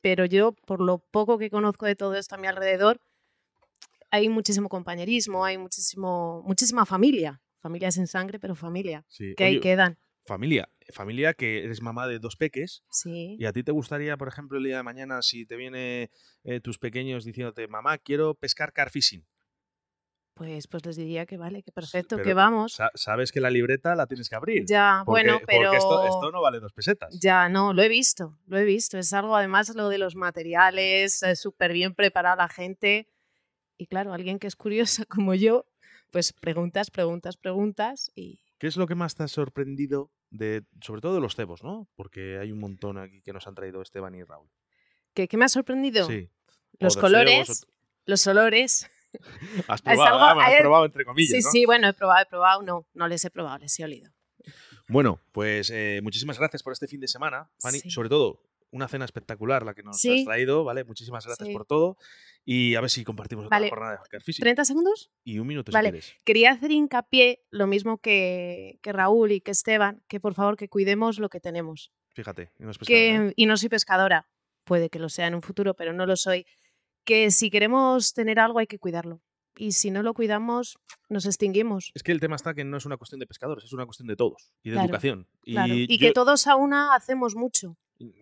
[0.00, 3.00] pero yo, por lo poco que conozco de todo esto a mi alrededor,
[4.10, 7.40] hay muchísimo compañerismo, hay muchísimo, muchísima familia.
[7.62, 9.04] Familia sin sangre, pero familia.
[9.08, 9.34] sí.
[9.36, 9.98] Que ahí quedan.
[10.26, 10.68] Familia.
[10.92, 12.82] Familia que eres mamá de dos peques.
[12.90, 13.36] Sí.
[13.38, 16.10] ¿Y a ti te gustaría, por ejemplo, el día de mañana, si te viene
[16.44, 19.24] eh, tus pequeños diciéndote, mamá, quiero pescar carfishing?
[20.34, 22.72] Pues, pues les diría que vale, que perfecto, pero que vamos.
[22.72, 24.64] Sa- sabes que la libreta la tienes que abrir.
[24.66, 25.64] Ya, Porque- bueno, pero.
[25.70, 27.18] Porque esto, esto no vale dos pesetas.
[27.20, 28.98] Ya, no, lo he visto, lo he visto.
[28.98, 33.08] Es algo, además, lo de los materiales, eh, súper bien preparada la gente.
[33.78, 35.66] Y claro, alguien que es curiosa como yo,
[36.12, 41.00] pues preguntas, preguntas, preguntas y ¿Qué es lo que más te ha sorprendido, de, sobre
[41.00, 41.88] todo de los cebos, ¿no?
[41.96, 44.48] Porque hay un montón aquí que nos han traído Esteban y Raúl.
[45.14, 46.06] ¿qué, qué me ha sorprendido?
[46.06, 46.30] Sí.
[46.78, 47.66] Los colores, cebos, o-
[48.06, 48.88] los olores.
[49.68, 51.50] Has probado, algo- ah, has hay- probado entre comillas, sí, ¿no?
[51.50, 54.10] sí, bueno, he probado, he probado, no, no les he probado, les he olido.
[54.88, 57.80] Bueno, pues eh, muchísimas gracias por este fin de semana, Fanny.
[57.80, 57.90] Sí.
[57.90, 58.40] Sobre todo,
[58.72, 60.20] una cena espectacular la que nos Sí.
[60.20, 60.82] has traído, ¿vale?
[60.84, 61.52] Muchísimas gracias Sí.
[61.54, 61.96] por todo.
[62.44, 63.68] Y a ver si compartimos otra Vale.
[63.70, 64.44] jornada de Hacker Physics.
[64.44, 65.10] ¿30 segundos?
[65.22, 65.88] Y un minuto Vale.
[65.88, 66.14] si quieres.
[66.24, 70.68] Quería hacer hincapié, lo mismo que, que Raúl y que Esteban, que por favor que
[70.68, 71.92] cuidemos lo que tenemos.
[72.14, 73.32] Fíjate, y no es ¿eh?
[73.36, 74.28] y no soy pescadora,
[74.64, 76.46] puede que lo sea en un futuro, pero no lo soy,
[77.04, 79.22] que si queremos tener algo hay que cuidarlo.
[79.56, 80.78] Y si no lo cuidamos,
[81.10, 81.90] nos extinguimos.
[81.94, 84.08] Es que el tema está que no es una cuestión de pescadores, es una cuestión
[84.08, 85.28] de todos y de Claro, educación.
[85.42, 85.74] Y, Claro.
[85.74, 87.76] Y yo, que todos a una hacemos mucho.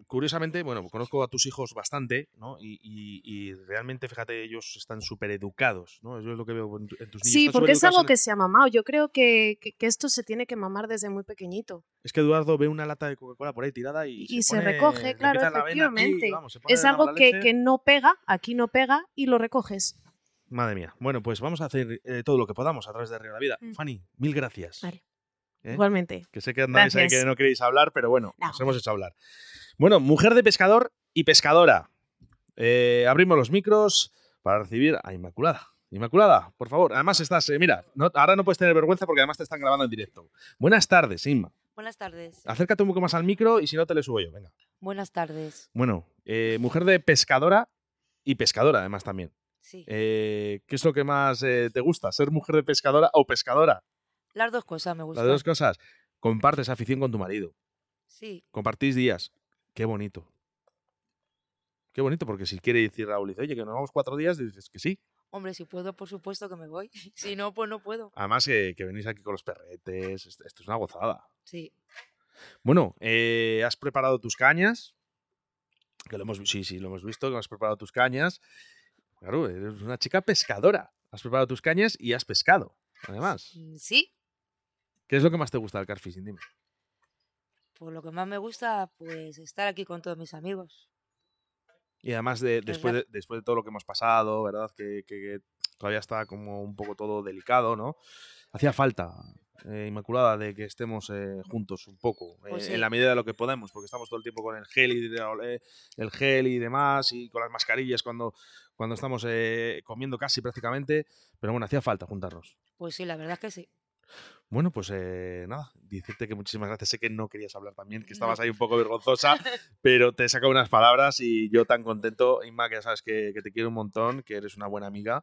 [0.07, 2.57] Curiosamente, bueno, conozco a tus hijos bastante, ¿no?
[2.61, 6.18] Y, y- y realmente, fíjate, ellos están súper educados, ¿no?
[6.18, 7.33] Eso es lo que veo en, tu- en tus niños.
[7.33, 8.66] Sí, porque es algo en- que se ha mamado.
[8.68, 11.85] Yo creo que, que- que esto se tiene que mamar desde muy pequeñito.
[12.03, 14.73] Es que Eduardo ve una lata de Coca-Cola por ahí tirada y, Y se pone-
[14.73, 16.31] recoge, claro, aquí, efectivamente.
[16.31, 19.97] vamos, Es algo que, que no pega, aquí no pega y lo recoges.
[20.49, 20.95] Madre mía.
[20.99, 23.35] Bueno, pues vamos a hacer eh, todo lo que podamos a través de Río de
[23.35, 23.59] la Vida.
[23.61, 23.73] Mm.
[23.73, 24.81] Fanny, mil gracias.
[24.83, 25.05] Vale.
[25.63, 25.73] ¿Eh?
[25.75, 26.27] Igualmente.
[26.31, 28.49] Que sé que andáis ahí que no queréis hablar, pero bueno, No.
[28.49, 29.15] nos hemos hecho hablar.
[29.79, 31.91] Bueno, mujer de pescador y pescadora.
[32.57, 35.69] Eh, abrimos los micros para recibir a Inmaculada.
[35.91, 36.93] Inmaculada, por favor.
[36.93, 39.85] Además estás, eh, mira, no- ahora no puedes tener vergüenza porque además te están grabando
[39.85, 40.31] en directo.
[40.59, 41.53] Buenas tardes, Inma.
[41.75, 42.43] Buenas tardes.
[42.47, 44.53] Acércate un poco más al micro y si no te le subo yo, venga.
[44.81, 45.71] Buenas tardes.
[45.73, 47.69] Bueno, eh, mujer de pescadora
[48.25, 49.33] y pescadora además también.
[49.63, 49.85] Sí.
[49.89, 52.13] Eh, ¿Qué es lo que más eh, te gusta?
[52.13, 53.83] ¿Ser mujer de pescadora o pescadora?
[54.35, 55.26] Las dos cosas me Las gustan.
[55.26, 55.78] dos cosas.
[56.18, 57.55] Compartes afición con tu marido.
[58.07, 58.45] Sí.
[58.51, 59.33] Compartís días.
[59.74, 60.26] Qué bonito.
[61.93, 64.68] Qué bonito, porque si quiere decir Raúl, dice, oye, que nos vamos cuatro días, dices
[64.68, 64.99] que sí.
[65.31, 66.91] Hombre, si puedo, por supuesto que me voy.
[67.14, 68.12] Si no, pues no puedo.
[68.14, 70.26] Además, que, que venís aquí con los perretes.
[70.26, 71.26] Esto, esto es una gozada.
[71.45, 71.72] Sí.
[72.62, 74.95] Bueno, eh, has preparado tus cañas.
[76.09, 78.41] Que lo hemos, sí, sí, lo hemos visto, que has preparado tus cañas.
[79.18, 80.93] Claro, eres una chica pescadora.
[81.11, 82.76] Has preparado tus cañas y has pescado,
[83.07, 83.51] además.
[83.55, 84.14] Mm, Sí.
[85.11, 86.25] ¿Qué es lo que más te gusta del carfishing?
[86.25, 86.39] Dime.
[87.77, 90.89] Por lo que más me gusta, pues estar aquí con todos mis amigos.
[92.01, 93.13] Y además, de, después, de, Verdad.
[93.13, 94.71] después de todo lo que hemos pasado, ¿verdad?
[94.77, 95.39] Que, que- que
[95.79, 97.97] todavía está como un poco todo delicado, ¿no?
[98.53, 99.13] Hacía falta,
[99.65, 102.79] eh, Inmaculada, de que estemos eh, juntos un poco, eh, Pues en sí.
[102.79, 105.13] la medida de lo que podemos, porque estamos todo el tiempo con el gel y,
[105.43, 105.61] eh,
[105.97, 108.33] el gel y demás, y con las mascarillas cuando,
[108.77, 111.07] cuando estamos eh, comiendo casi prácticamente.
[111.41, 112.57] Pero bueno, hacía falta juntarnos.
[112.77, 113.69] Pues sí, la verdad es que sí.
[114.49, 116.91] Bueno, pues eh, nada, decirte que muchísimas gracias.
[116.91, 119.35] Sé que no querías hablar también, que estabas ahí un poco vergonzosa,
[119.81, 123.31] pero te he sacado unas palabras y yo tan contento, Inma, que ya sabes que,
[123.33, 125.23] que te quiero un montón, que eres una buena amiga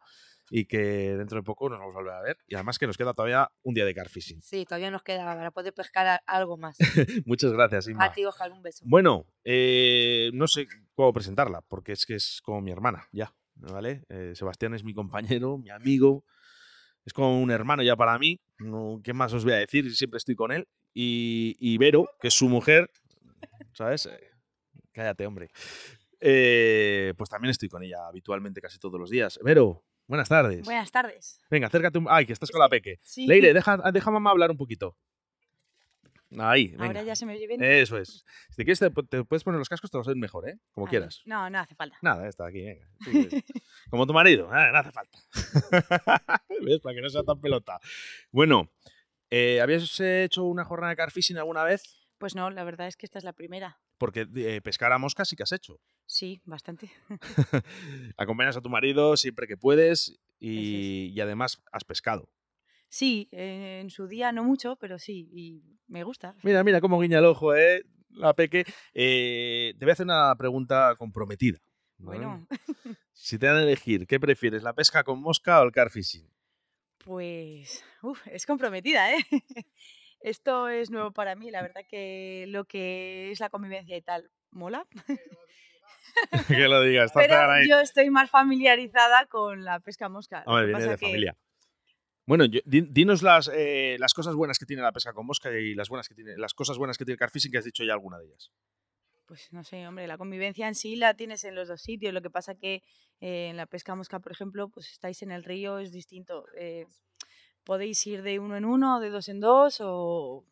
[0.49, 2.37] y que dentro de poco nos vamos a volver a ver.
[2.47, 4.41] Y además que nos queda todavía un día de carfishing.
[4.41, 6.77] Sí, todavía nos queda para poder pescar algo más.
[7.25, 8.05] Muchas gracias, Inma.
[8.05, 8.83] A ti, Oscar, un beso.
[8.87, 14.03] Bueno, eh, no sé cómo presentarla, porque es que es como mi hermana, ya, ¿vale?
[14.09, 16.23] Eh, Sebastián es mi compañero, mi amigo,
[17.07, 19.95] es como un hermano ya para mí, no, ¿qué más os voy a decir?
[19.95, 20.67] Siempre estoy con él.
[20.93, 22.91] Y, y Vero, que es su mujer,
[23.71, 24.07] ¿sabes?
[24.07, 24.29] Eh,
[24.91, 25.47] cállate, hombre.
[26.19, 29.39] Eh, pues también estoy con ella habitualmente casi todos los días.
[29.41, 30.65] Vero, buenas tardes.
[30.65, 31.39] Buenas tardes.
[31.49, 32.07] Venga, acércate un...
[32.09, 32.99] Ay, que estás con la peque.
[33.03, 33.25] Sí.
[33.25, 34.97] Leire, deja, deja mamá hablar un poquito.
[36.37, 36.85] Ahí, venga.
[36.87, 37.63] Ahora ya se me bien.
[37.63, 38.25] Eso es.
[38.49, 40.59] Si te quieres, te, te puedes poner los cascos, te vas a ver mejor, ¿eh?
[40.71, 41.21] Como quieras.
[41.25, 41.97] No, no hace falta.
[42.01, 42.87] Nada, está aquí, venga.
[43.03, 43.29] Sí.
[43.89, 45.17] Como tu marido, no hace falta.
[46.61, 46.81] ¿Ves?
[46.81, 47.79] Para que no sea tan pelota.
[48.31, 48.69] Bueno,
[49.29, 52.09] eh, ¿habías hecho una jornada de carfishing alguna vez?
[52.17, 53.79] Pues no, la verdad es que esta es la primera.
[53.97, 55.79] Porque eh, pescar a mosca sí que has hecho.
[56.05, 56.91] Sí, bastante.
[58.17, 62.29] Acompañas a tu marido siempre que puedes y, y además has pescado.
[62.89, 66.35] Sí, eh, en su día no mucho, pero sí, y me gusta.
[66.43, 67.83] Mira, mira cómo guiña el ojo, ¿eh?
[68.09, 68.65] La peque.
[68.93, 71.59] Eh, te voy a hacer una pregunta comprometida.
[71.97, 72.19] ¿vale?
[72.25, 72.47] Bueno,
[73.13, 76.29] Si te dan a elegir, ¿qué prefieres, la pesca con mosca o el carfishing?
[77.03, 79.19] pues uf, es comprometida, ¿eh?
[80.19, 84.29] Esto es nuevo para mí, la verdad que lo que es la convivencia y tal
[84.51, 84.85] mola,
[86.47, 87.69] que lo digas, pero ahí.
[87.69, 90.43] yo estoy más familiarizada con la pesca mosca.
[90.45, 91.37] Hombre, viene de que- familia.
[92.27, 95.49] Bueno, yo- di- dinos las, eh, las cosas buenas que tiene la pesca con mosca
[95.57, 97.85] y las buenas que tiene, las cosas buenas que tiene el carfishing que has dicho
[97.85, 98.51] ya alguna de ellas.
[99.25, 102.13] Pues no sé, hombre, la convivencia en sí la tienes en los dos sitios.
[102.13, 102.83] Lo que pasa que
[103.21, 106.45] eh, en la pesca mosca, por ejemplo, pues estáis en el río, es distinto.
[106.57, 106.85] Eh,
[107.63, 110.45] podéis ir de uno en uno, de dos en dos, o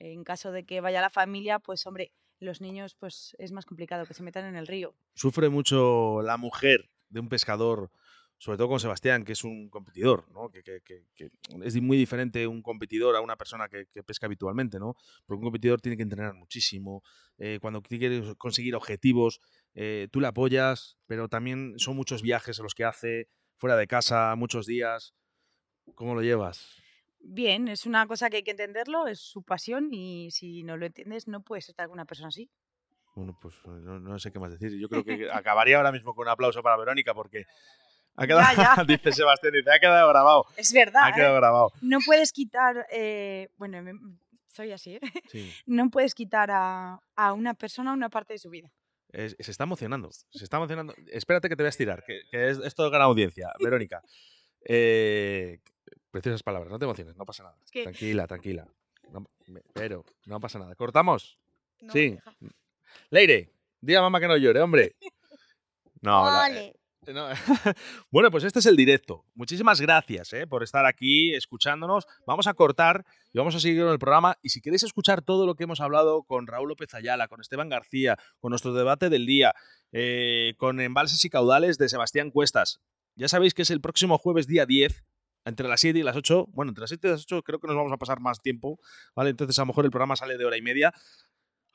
[0.00, 4.06] en caso de que vaya la familia, pues hombre, los niños pues es más complicado
[4.06, 4.94] que se metan en el río.
[5.14, 7.90] Sufre mucho la mujer de un pescador,
[8.38, 10.50] sobre todo con Sebastián, que es un competidor, ¿no?
[10.50, 11.30] Que, que- que- que
[11.64, 14.94] es muy diferente un competidor a una persona que, que pesca habitualmente, ¿no?
[15.24, 17.02] Porque un competidor tiene que entrenar muchísimo,
[17.38, 19.40] eh, cuando quiere conseguir objetivos,
[19.74, 24.34] eh, tú le apoyas, pero también son muchos viajes los que hace, fuera de casa,
[24.36, 25.14] muchos días.
[25.94, 26.76] ¿Cómo lo llevas?
[27.20, 30.86] Bien, es una cosa que hay que entenderlo, es su pasión y si no lo
[30.86, 32.50] entiendes no puedes estar con una persona así.
[33.14, 34.78] Bueno, pues no, no sé qué más decir.
[34.78, 37.44] Yo creo que acabaría ahora mismo con un aplauso para Verónica porque
[38.16, 38.84] ha quedado, Ya, ya.
[38.86, 40.46] dice Sebastián, dice, ha quedado grabado.
[40.56, 41.40] Es verdad, Ha quedado ¿eh?
[41.40, 41.72] grabado.
[41.80, 43.82] no puedes quitar, eh, bueno,
[44.52, 45.00] soy así, ¿eh?
[45.30, 45.52] Sí.
[45.66, 48.70] no puedes quitar a, a una persona una parte de su vida.
[49.12, 50.10] Es- se está emocionando.
[50.12, 50.94] Se está emocionando.
[51.12, 53.52] Espérate que te voy a estirar, que, que es, esto es gran audiencia.
[53.62, 54.02] Verónica.
[54.68, 55.60] Eh,
[56.10, 57.56] preciosas palabras, no te emociones, no pasa nada.
[57.64, 58.66] Es que- Tranquila, tranquila.
[59.12, 59.24] No-
[59.74, 60.74] pero no pasa nada.
[60.74, 61.38] ¿Cortamos?
[61.82, 62.18] No, sí.
[63.10, 64.96] Leire, diga a mamá que no llore, hombre.
[66.02, 66.64] No, la- Vale.
[66.66, 66.74] eh,
[67.12, 67.28] no.
[68.10, 69.24] bueno, pues este es el directo.
[69.34, 72.06] Muchísimas gracias eh, por estar aquí escuchándonos.
[72.26, 74.38] Vamos a cortar y vamos a seguir con el programa.
[74.42, 77.68] Y si queréis escuchar todo lo que hemos hablado con Raúl López Ayala, con Esteban
[77.68, 79.54] García, con nuestro debate del día,
[79.92, 82.80] eh, con embalses y caudales de Sebastián Cuestas,
[83.16, 85.04] ya sabéis que es el próximo jueves día 10.
[85.46, 87.68] Entre las 7 y las 8, bueno, entre las 7 y las 8 creo que
[87.68, 88.80] nos vamos a pasar más tiempo,
[89.14, 89.30] ¿vale?
[89.30, 90.92] Entonces a lo mejor el programa sale de hora y media.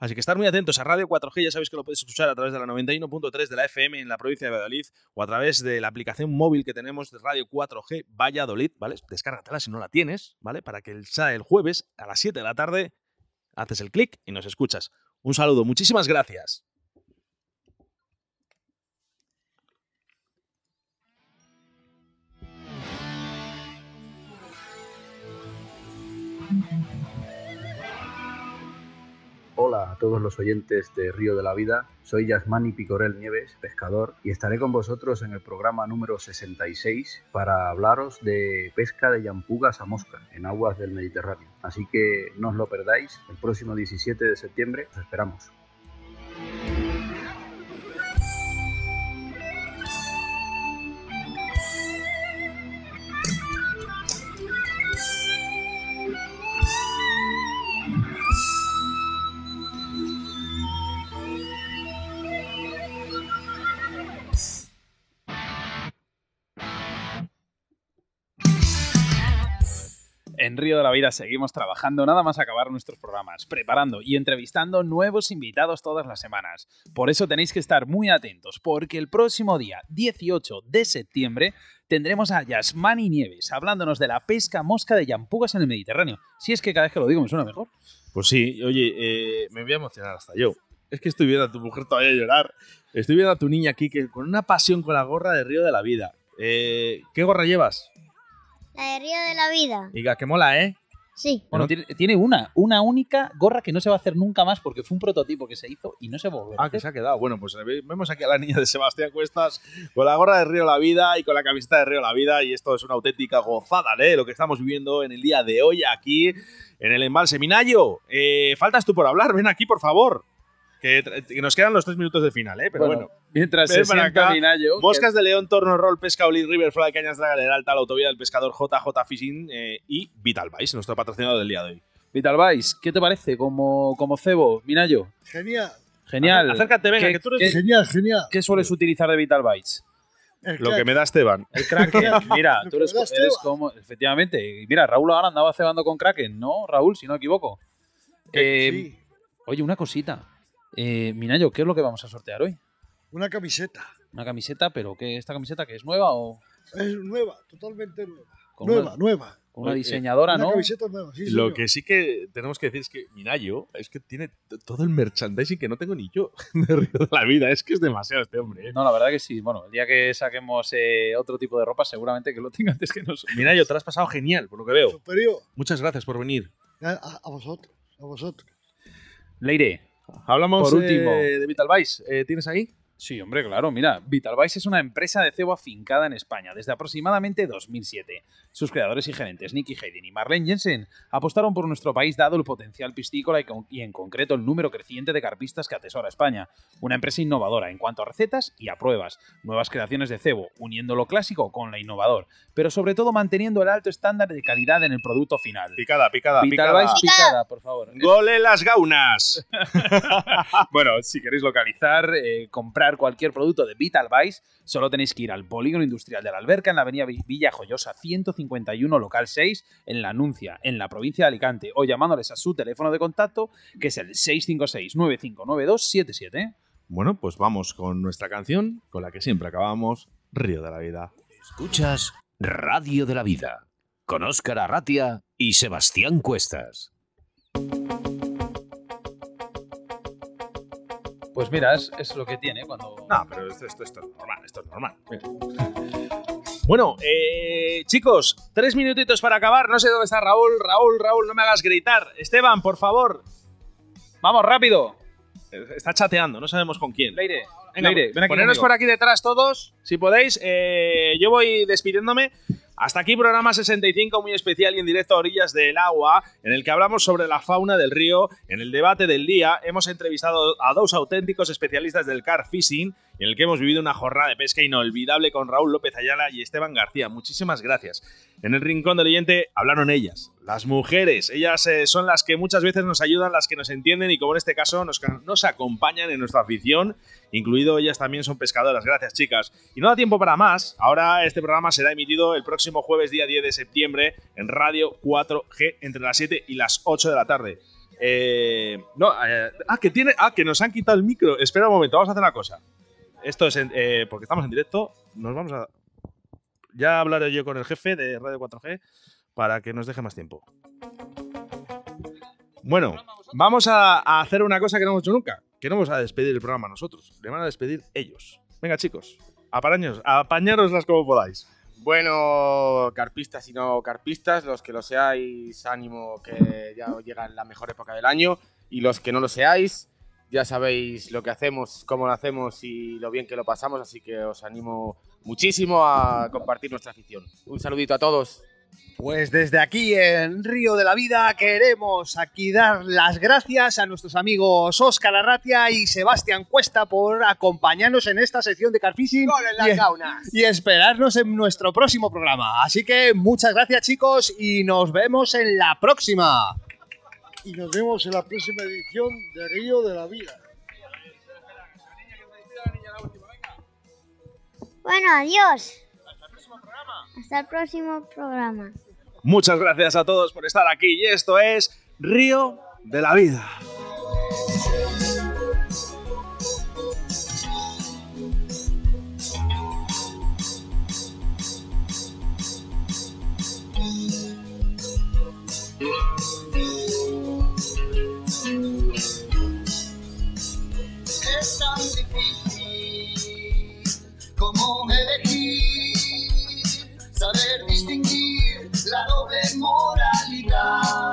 [0.01, 2.33] Así que estar muy atentos a Radio 4G, ya sabéis que lo podéis escuchar a
[2.33, 5.63] través de la 91.3 de la FM en la provincia de Valladolid o a través
[5.63, 8.95] de la aplicación móvil que tenemos de Radio 4G Valladolid, ¿vale?
[9.07, 10.63] Descárgatela si no la tienes, ¿vale?
[10.63, 12.93] Para que el, el jueves a las 7 de la tarde
[13.55, 14.89] haces el clic y nos escuchas.
[15.21, 16.65] Un saludo, muchísimas gracias.
[29.63, 34.15] Hola a todos los oyentes de Río de la Vida, soy Yasmani Picorel Nieves, pescador,
[34.23, 39.79] y estaré con vosotros en el programa número 66 para hablaros de pesca de yampugas
[39.79, 41.47] a mosca en aguas del Mediterráneo.
[41.61, 45.51] Así que no os lo perdáis, el próximo 17 de septiembre os esperamos.
[70.41, 74.81] En Río de la Vida seguimos trabajando nada más acabar nuestros programas, preparando y entrevistando
[74.81, 76.67] nuevos invitados todas las semanas.
[76.95, 81.53] Por eso tenéis que estar muy atentos, porque el próximo día 18 de septiembre
[81.87, 86.17] tendremos a Yasmani Nieves hablándonos de la pesca mosca de yampugas en el Mediterráneo.
[86.39, 87.67] Si es que cada vez que lo digo me suena mejor.
[88.11, 90.53] Pues sí, oye, eh, me voy a emocionar hasta yo.
[90.89, 92.51] Es que estoy viendo a tu mujer todavía llorar.
[92.95, 95.71] Estoy viendo a tu niña aquí con una pasión con la gorra de Río de
[95.71, 96.15] la Vida.
[96.39, 97.91] Eh, ¿Qué gorra llevas?
[98.81, 99.89] La de Río de la Vida.
[99.93, 100.75] Diga, que mola, ¿eh?
[101.13, 101.43] Sí.
[101.51, 101.67] Bueno, ¿No?
[101.67, 104.81] tiene, tiene una, una única gorra que no se va a hacer nunca más porque
[104.81, 106.77] fue un prototipo que se hizo y no se va a volver a Ah, que
[106.77, 106.81] hacer.
[106.81, 107.19] se ha quedado.
[107.19, 109.61] Bueno, pues ve- vemos aquí a la niña de Sebastián Cuestas
[109.93, 112.43] con la gorra de Río La Vida y con la camiseta de Río La Vida.
[112.43, 114.15] Y esto es una auténtica gozada, ¿eh?
[114.15, 116.29] Lo que estamos viviendo en el día de hoy aquí
[116.79, 117.37] en el embalse.
[117.37, 119.33] Minayo, eh, faltas tú por hablar.
[119.35, 120.25] Ven aquí, por favor.
[120.81, 121.03] Que,
[121.41, 122.69] nos quedan los tres minutos de final, ¿eh?
[122.71, 123.09] Pero bueno.
[123.33, 124.33] mientras se para sienta acá.
[124.33, 127.75] Minayo, que- Moscas de León, Torno Roll, Pesca Oli, Riverfly, Cañas de la Galera Alta,
[127.75, 131.73] la Autovía del Pescador, JJ Fishing eh, y Vital Vice, nuestro patrocinador del día de
[131.73, 131.81] hoy.
[132.13, 135.07] Vital Vice, ¿qué te parece como, como cebo, Minayo?
[135.23, 135.71] Genial,
[136.05, 136.49] Genial.
[136.51, 138.21] Acércate, venga, ¿Qué- que tú eres qué- genial, genial.
[138.31, 139.83] ¿Qué sueles utilizar de Vital Bites?
[140.57, 141.45] Lo que me da Esteban.
[141.53, 142.11] El Kraken.
[142.35, 143.71] Mira, Lo tú eres, eres como.
[143.73, 144.65] Efectivamente.
[144.67, 146.95] Mira, Raúl ahora andaba cebando con Kraken, ¿no, Raúl?
[146.97, 147.59] Si no me equivoco.
[148.33, 148.97] Eh, Sí,
[149.45, 150.27] Oye, una cosita.
[150.75, 152.57] Eh, Minayo, ¿qué es lo que vamos a sortear hoy?
[153.11, 153.85] una camiseta.
[154.13, 156.39] Una camiseta, pero ¿qué, ¿esta camiseta que es nueva o
[156.75, 158.23] Es nueva, totalmente nueva.
[158.55, 159.39] con nueva, una, nueva.
[159.51, 160.51] con una diseñadora, Una no?
[160.51, 161.53] camiseta nueva, sí, Lo señor.
[161.53, 164.31] que sí que tenemos que decir es que Minayo es que tiene
[164.65, 167.49] todo el merchandising que no tengo ni yo de Río de la Vida.
[167.51, 168.69] Es que es demasiado este hombre.
[168.69, 168.73] ¿eh?
[168.73, 169.41] No, la verdad que sí.
[169.41, 172.91] Bueno, el día que saquemos eh, otro tipo de ropa, seguramente que lo tenga antes
[172.93, 173.25] que nosotros.
[173.35, 174.89] Minayo, te lo has pasado genial, por lo que veo.
[174.91, 175.35] Superior.
[175.55, 176.49] Muchas gracias por venir.
[176.81, 178.49] A, a- a vosotros, a vosotros.
[179.41, 179.81] Leire,
[180.25, 181.11] Hablamos Por último.
[181.11, 182.03] eh, de Vital Vice.
[182.07, 182.69] Eh, ¿Tienes ahí?
[183.03, 183.71] Sí, hombre, claro.
[183.71, 188.23] Mira, Vitalvice es una empresa de cebo afincada en España desde aproximadamente 2007.
[188.51, 192.43] Sus creadores y gerentes, Nicky Hayden y Marlene Jensen, apostaron por nuestro país dado el
[192.43, 196.49] potencial piscícola y, con- y en concreto el número creciente de carpistas que atesora España.
[196.79, 200.93] Una empresa innovadora en cuanto a recetas y a pruebas, nuevas creaciones de cebo, uniendo
[200.93, 204.91] lo clásico con lo innovador, pero sobre todo manteniendo el alto estándar de calidad en
[204.93, 205.73] el producto final.
[205.75, 206.71] Picada, picada, picada.
[206.83, 207.89] Vitalvice picada, por favor.
[207.99, 209.47] ¡Gole las gaunas!
[210.71, 215.31] bueno, si queréis localizar, eh, comprar cualquier producto de Vital Vice, solo tenéis que ir
[215.31, 219.65] al Polígono Industrial de la Alberca en la avenida Vi- Villa Joyosa 151, local 6,
[219.85, 223.49] en La Anuncia, en la provincia de Alicante, o llamándoles a su teléfono de contacto,
[223.79, 226.55] que es el 656-959277.
[226.87, 231.11] Bueno, pues vamos con nuestra canción, con la que siempre acabamos, Río de la Vida.
[231.41, 233.67] Escuchas Radio de la Vida
[234.05, 236.91] con Óscar Arratia y Sebastián Cuestas.
[241.33, 242.95] Pues mira, es, es lo que tiene cuando...
[243.09, 244.95] No, pero esto, esto- esto es normal, esto es normal.
[246.67, 249.67] Bueno, eh, chicos, tres minutitos para acabar.
[249.67, 250.51] No sé dónde está Raúl.
[250.59, 252.07] Raúl, Raúl, no me hagas gritar.
[252.17, 253.23] Esteban, por favor.
[254.21, 254.95] ¡Vamos, rápido!
[255.75, 257.13] Está chateando, no sabemos con quién.
[257.15, 257.43] Leire,
[257.75, 258.61] Venga, Leire, ven aquí conmigo.
[258.61, 260.39] por aquí detrás todos, si podéis.
[260.41, 262.31] Eh, yo voy despidiéndome.
[262.75, 266.63] Hasta aquí programa 65 muy especial y en directo a orillas del agua, en el
[266.63, 268.29] que hablamos sobre la fauna del río.
[268.47, 273.27] En el debate del día hemos entrevistado a dos auténticos especialistas del car fishing, en
[273.27, 276.73] el que hemos vivido una jornada de pesca inolvidable con Raúl López Ayala y Esteban
[276.73, 277.07] García.
[277.07, 278.01] Muchísimas gracias.
[278.41, 281.29] En el rincón del oyente hablaron ellas, las mujeres.
[281.29, 284.33] Ellas eh, son las que muchas veces nos ayudan, las que nos entienden y como
[284.33, 286.97] en este caso nos, acompañan en nuestra afición,
[287.31, 288.85] incluido ellas también son pescadoras.
[288.85, 289.53] Gracias chicas.
[289.75, 290.75] Y no da tiempo para más.
[290.79, 295.75] Ahora este programa será emitido el próximo jueves día 10 de septiembre en Radio 4G
[295.81, 297.59] entre las 7 y las 8 de la tarde.
[297.99, 301.37] Eh, no, eh, ah, que tiene, ah, que nos han quitado el micro.
[301.37, 302.59] Espera un momento, vamos a hacer una cosa.
[303.23, 304.93] Esto es en- eh, porque estamos en directo.
[305.15, 305.67] Nos vamos a.
[306.73, 308.79] Ya hablaré yo con el jefe de Radio 4G
[309.33, 310.41] para que nos deje más tiempo.
[312.63, 312.95] Bueno,
[313.33, 315.41] vamos a, hacer una cosa que no hemos hecho nunca.
[315.59, 317.13] Que no vamos a despedir el programa nosotros.
[317.21, 318.39] Le van a despedir ellos.
[318.61, 319.17] Venga, chicos.
[319.51, 321.47] Apañaros, apañaroslas como podáis.
[321.77, 327.71] Bueno, carpistas y no carpistas, los que lo seáis, ánimo que ya llega la mejor
[327.71, 328.37] época del año.
[328.69, 329.89] Y los que no lo seáis,
[330.31, 333.81] ya sabéis lo que hacemos, cómo lo hacemos y lo bien que lo pasamos.
[333.81, 337.25] Así que os animo muchísimo a compartir nuestra afición.
[337.45, 338.41] Un saludito a todos.
[338.95, 344.15] Pues desde aquí en Río de la Vida queremos aquí dar las gracias a nuestros
[344.15, 349.27] amigos Óscar Arratia y Sebastián Cuesta por acompañarnos en esta sección de Carfishing
[350.31, 352.63] y, y esperarnos en nuestro próximo programa.
[352.63, 356.55] Así que muchas gracias chicos y nos vemos en la próxima.
[357.43, 360.39] Y nos vemos en la próxima edición de Río de la Vida.
[364.83, 365.73] Bueno, adiós.
[367.19, 368.71] Hasta el próximo programa.
[369.23, 371.01] Muchas gracias a todos por estar aquí.
[371.01, 373.47] Y esto es Río de la Vida.
[391.41, 393.15] Es tan difícil
[394.37, 396.37] como elegir,
[397.13, 401.10] saber distinguir la doble moralidad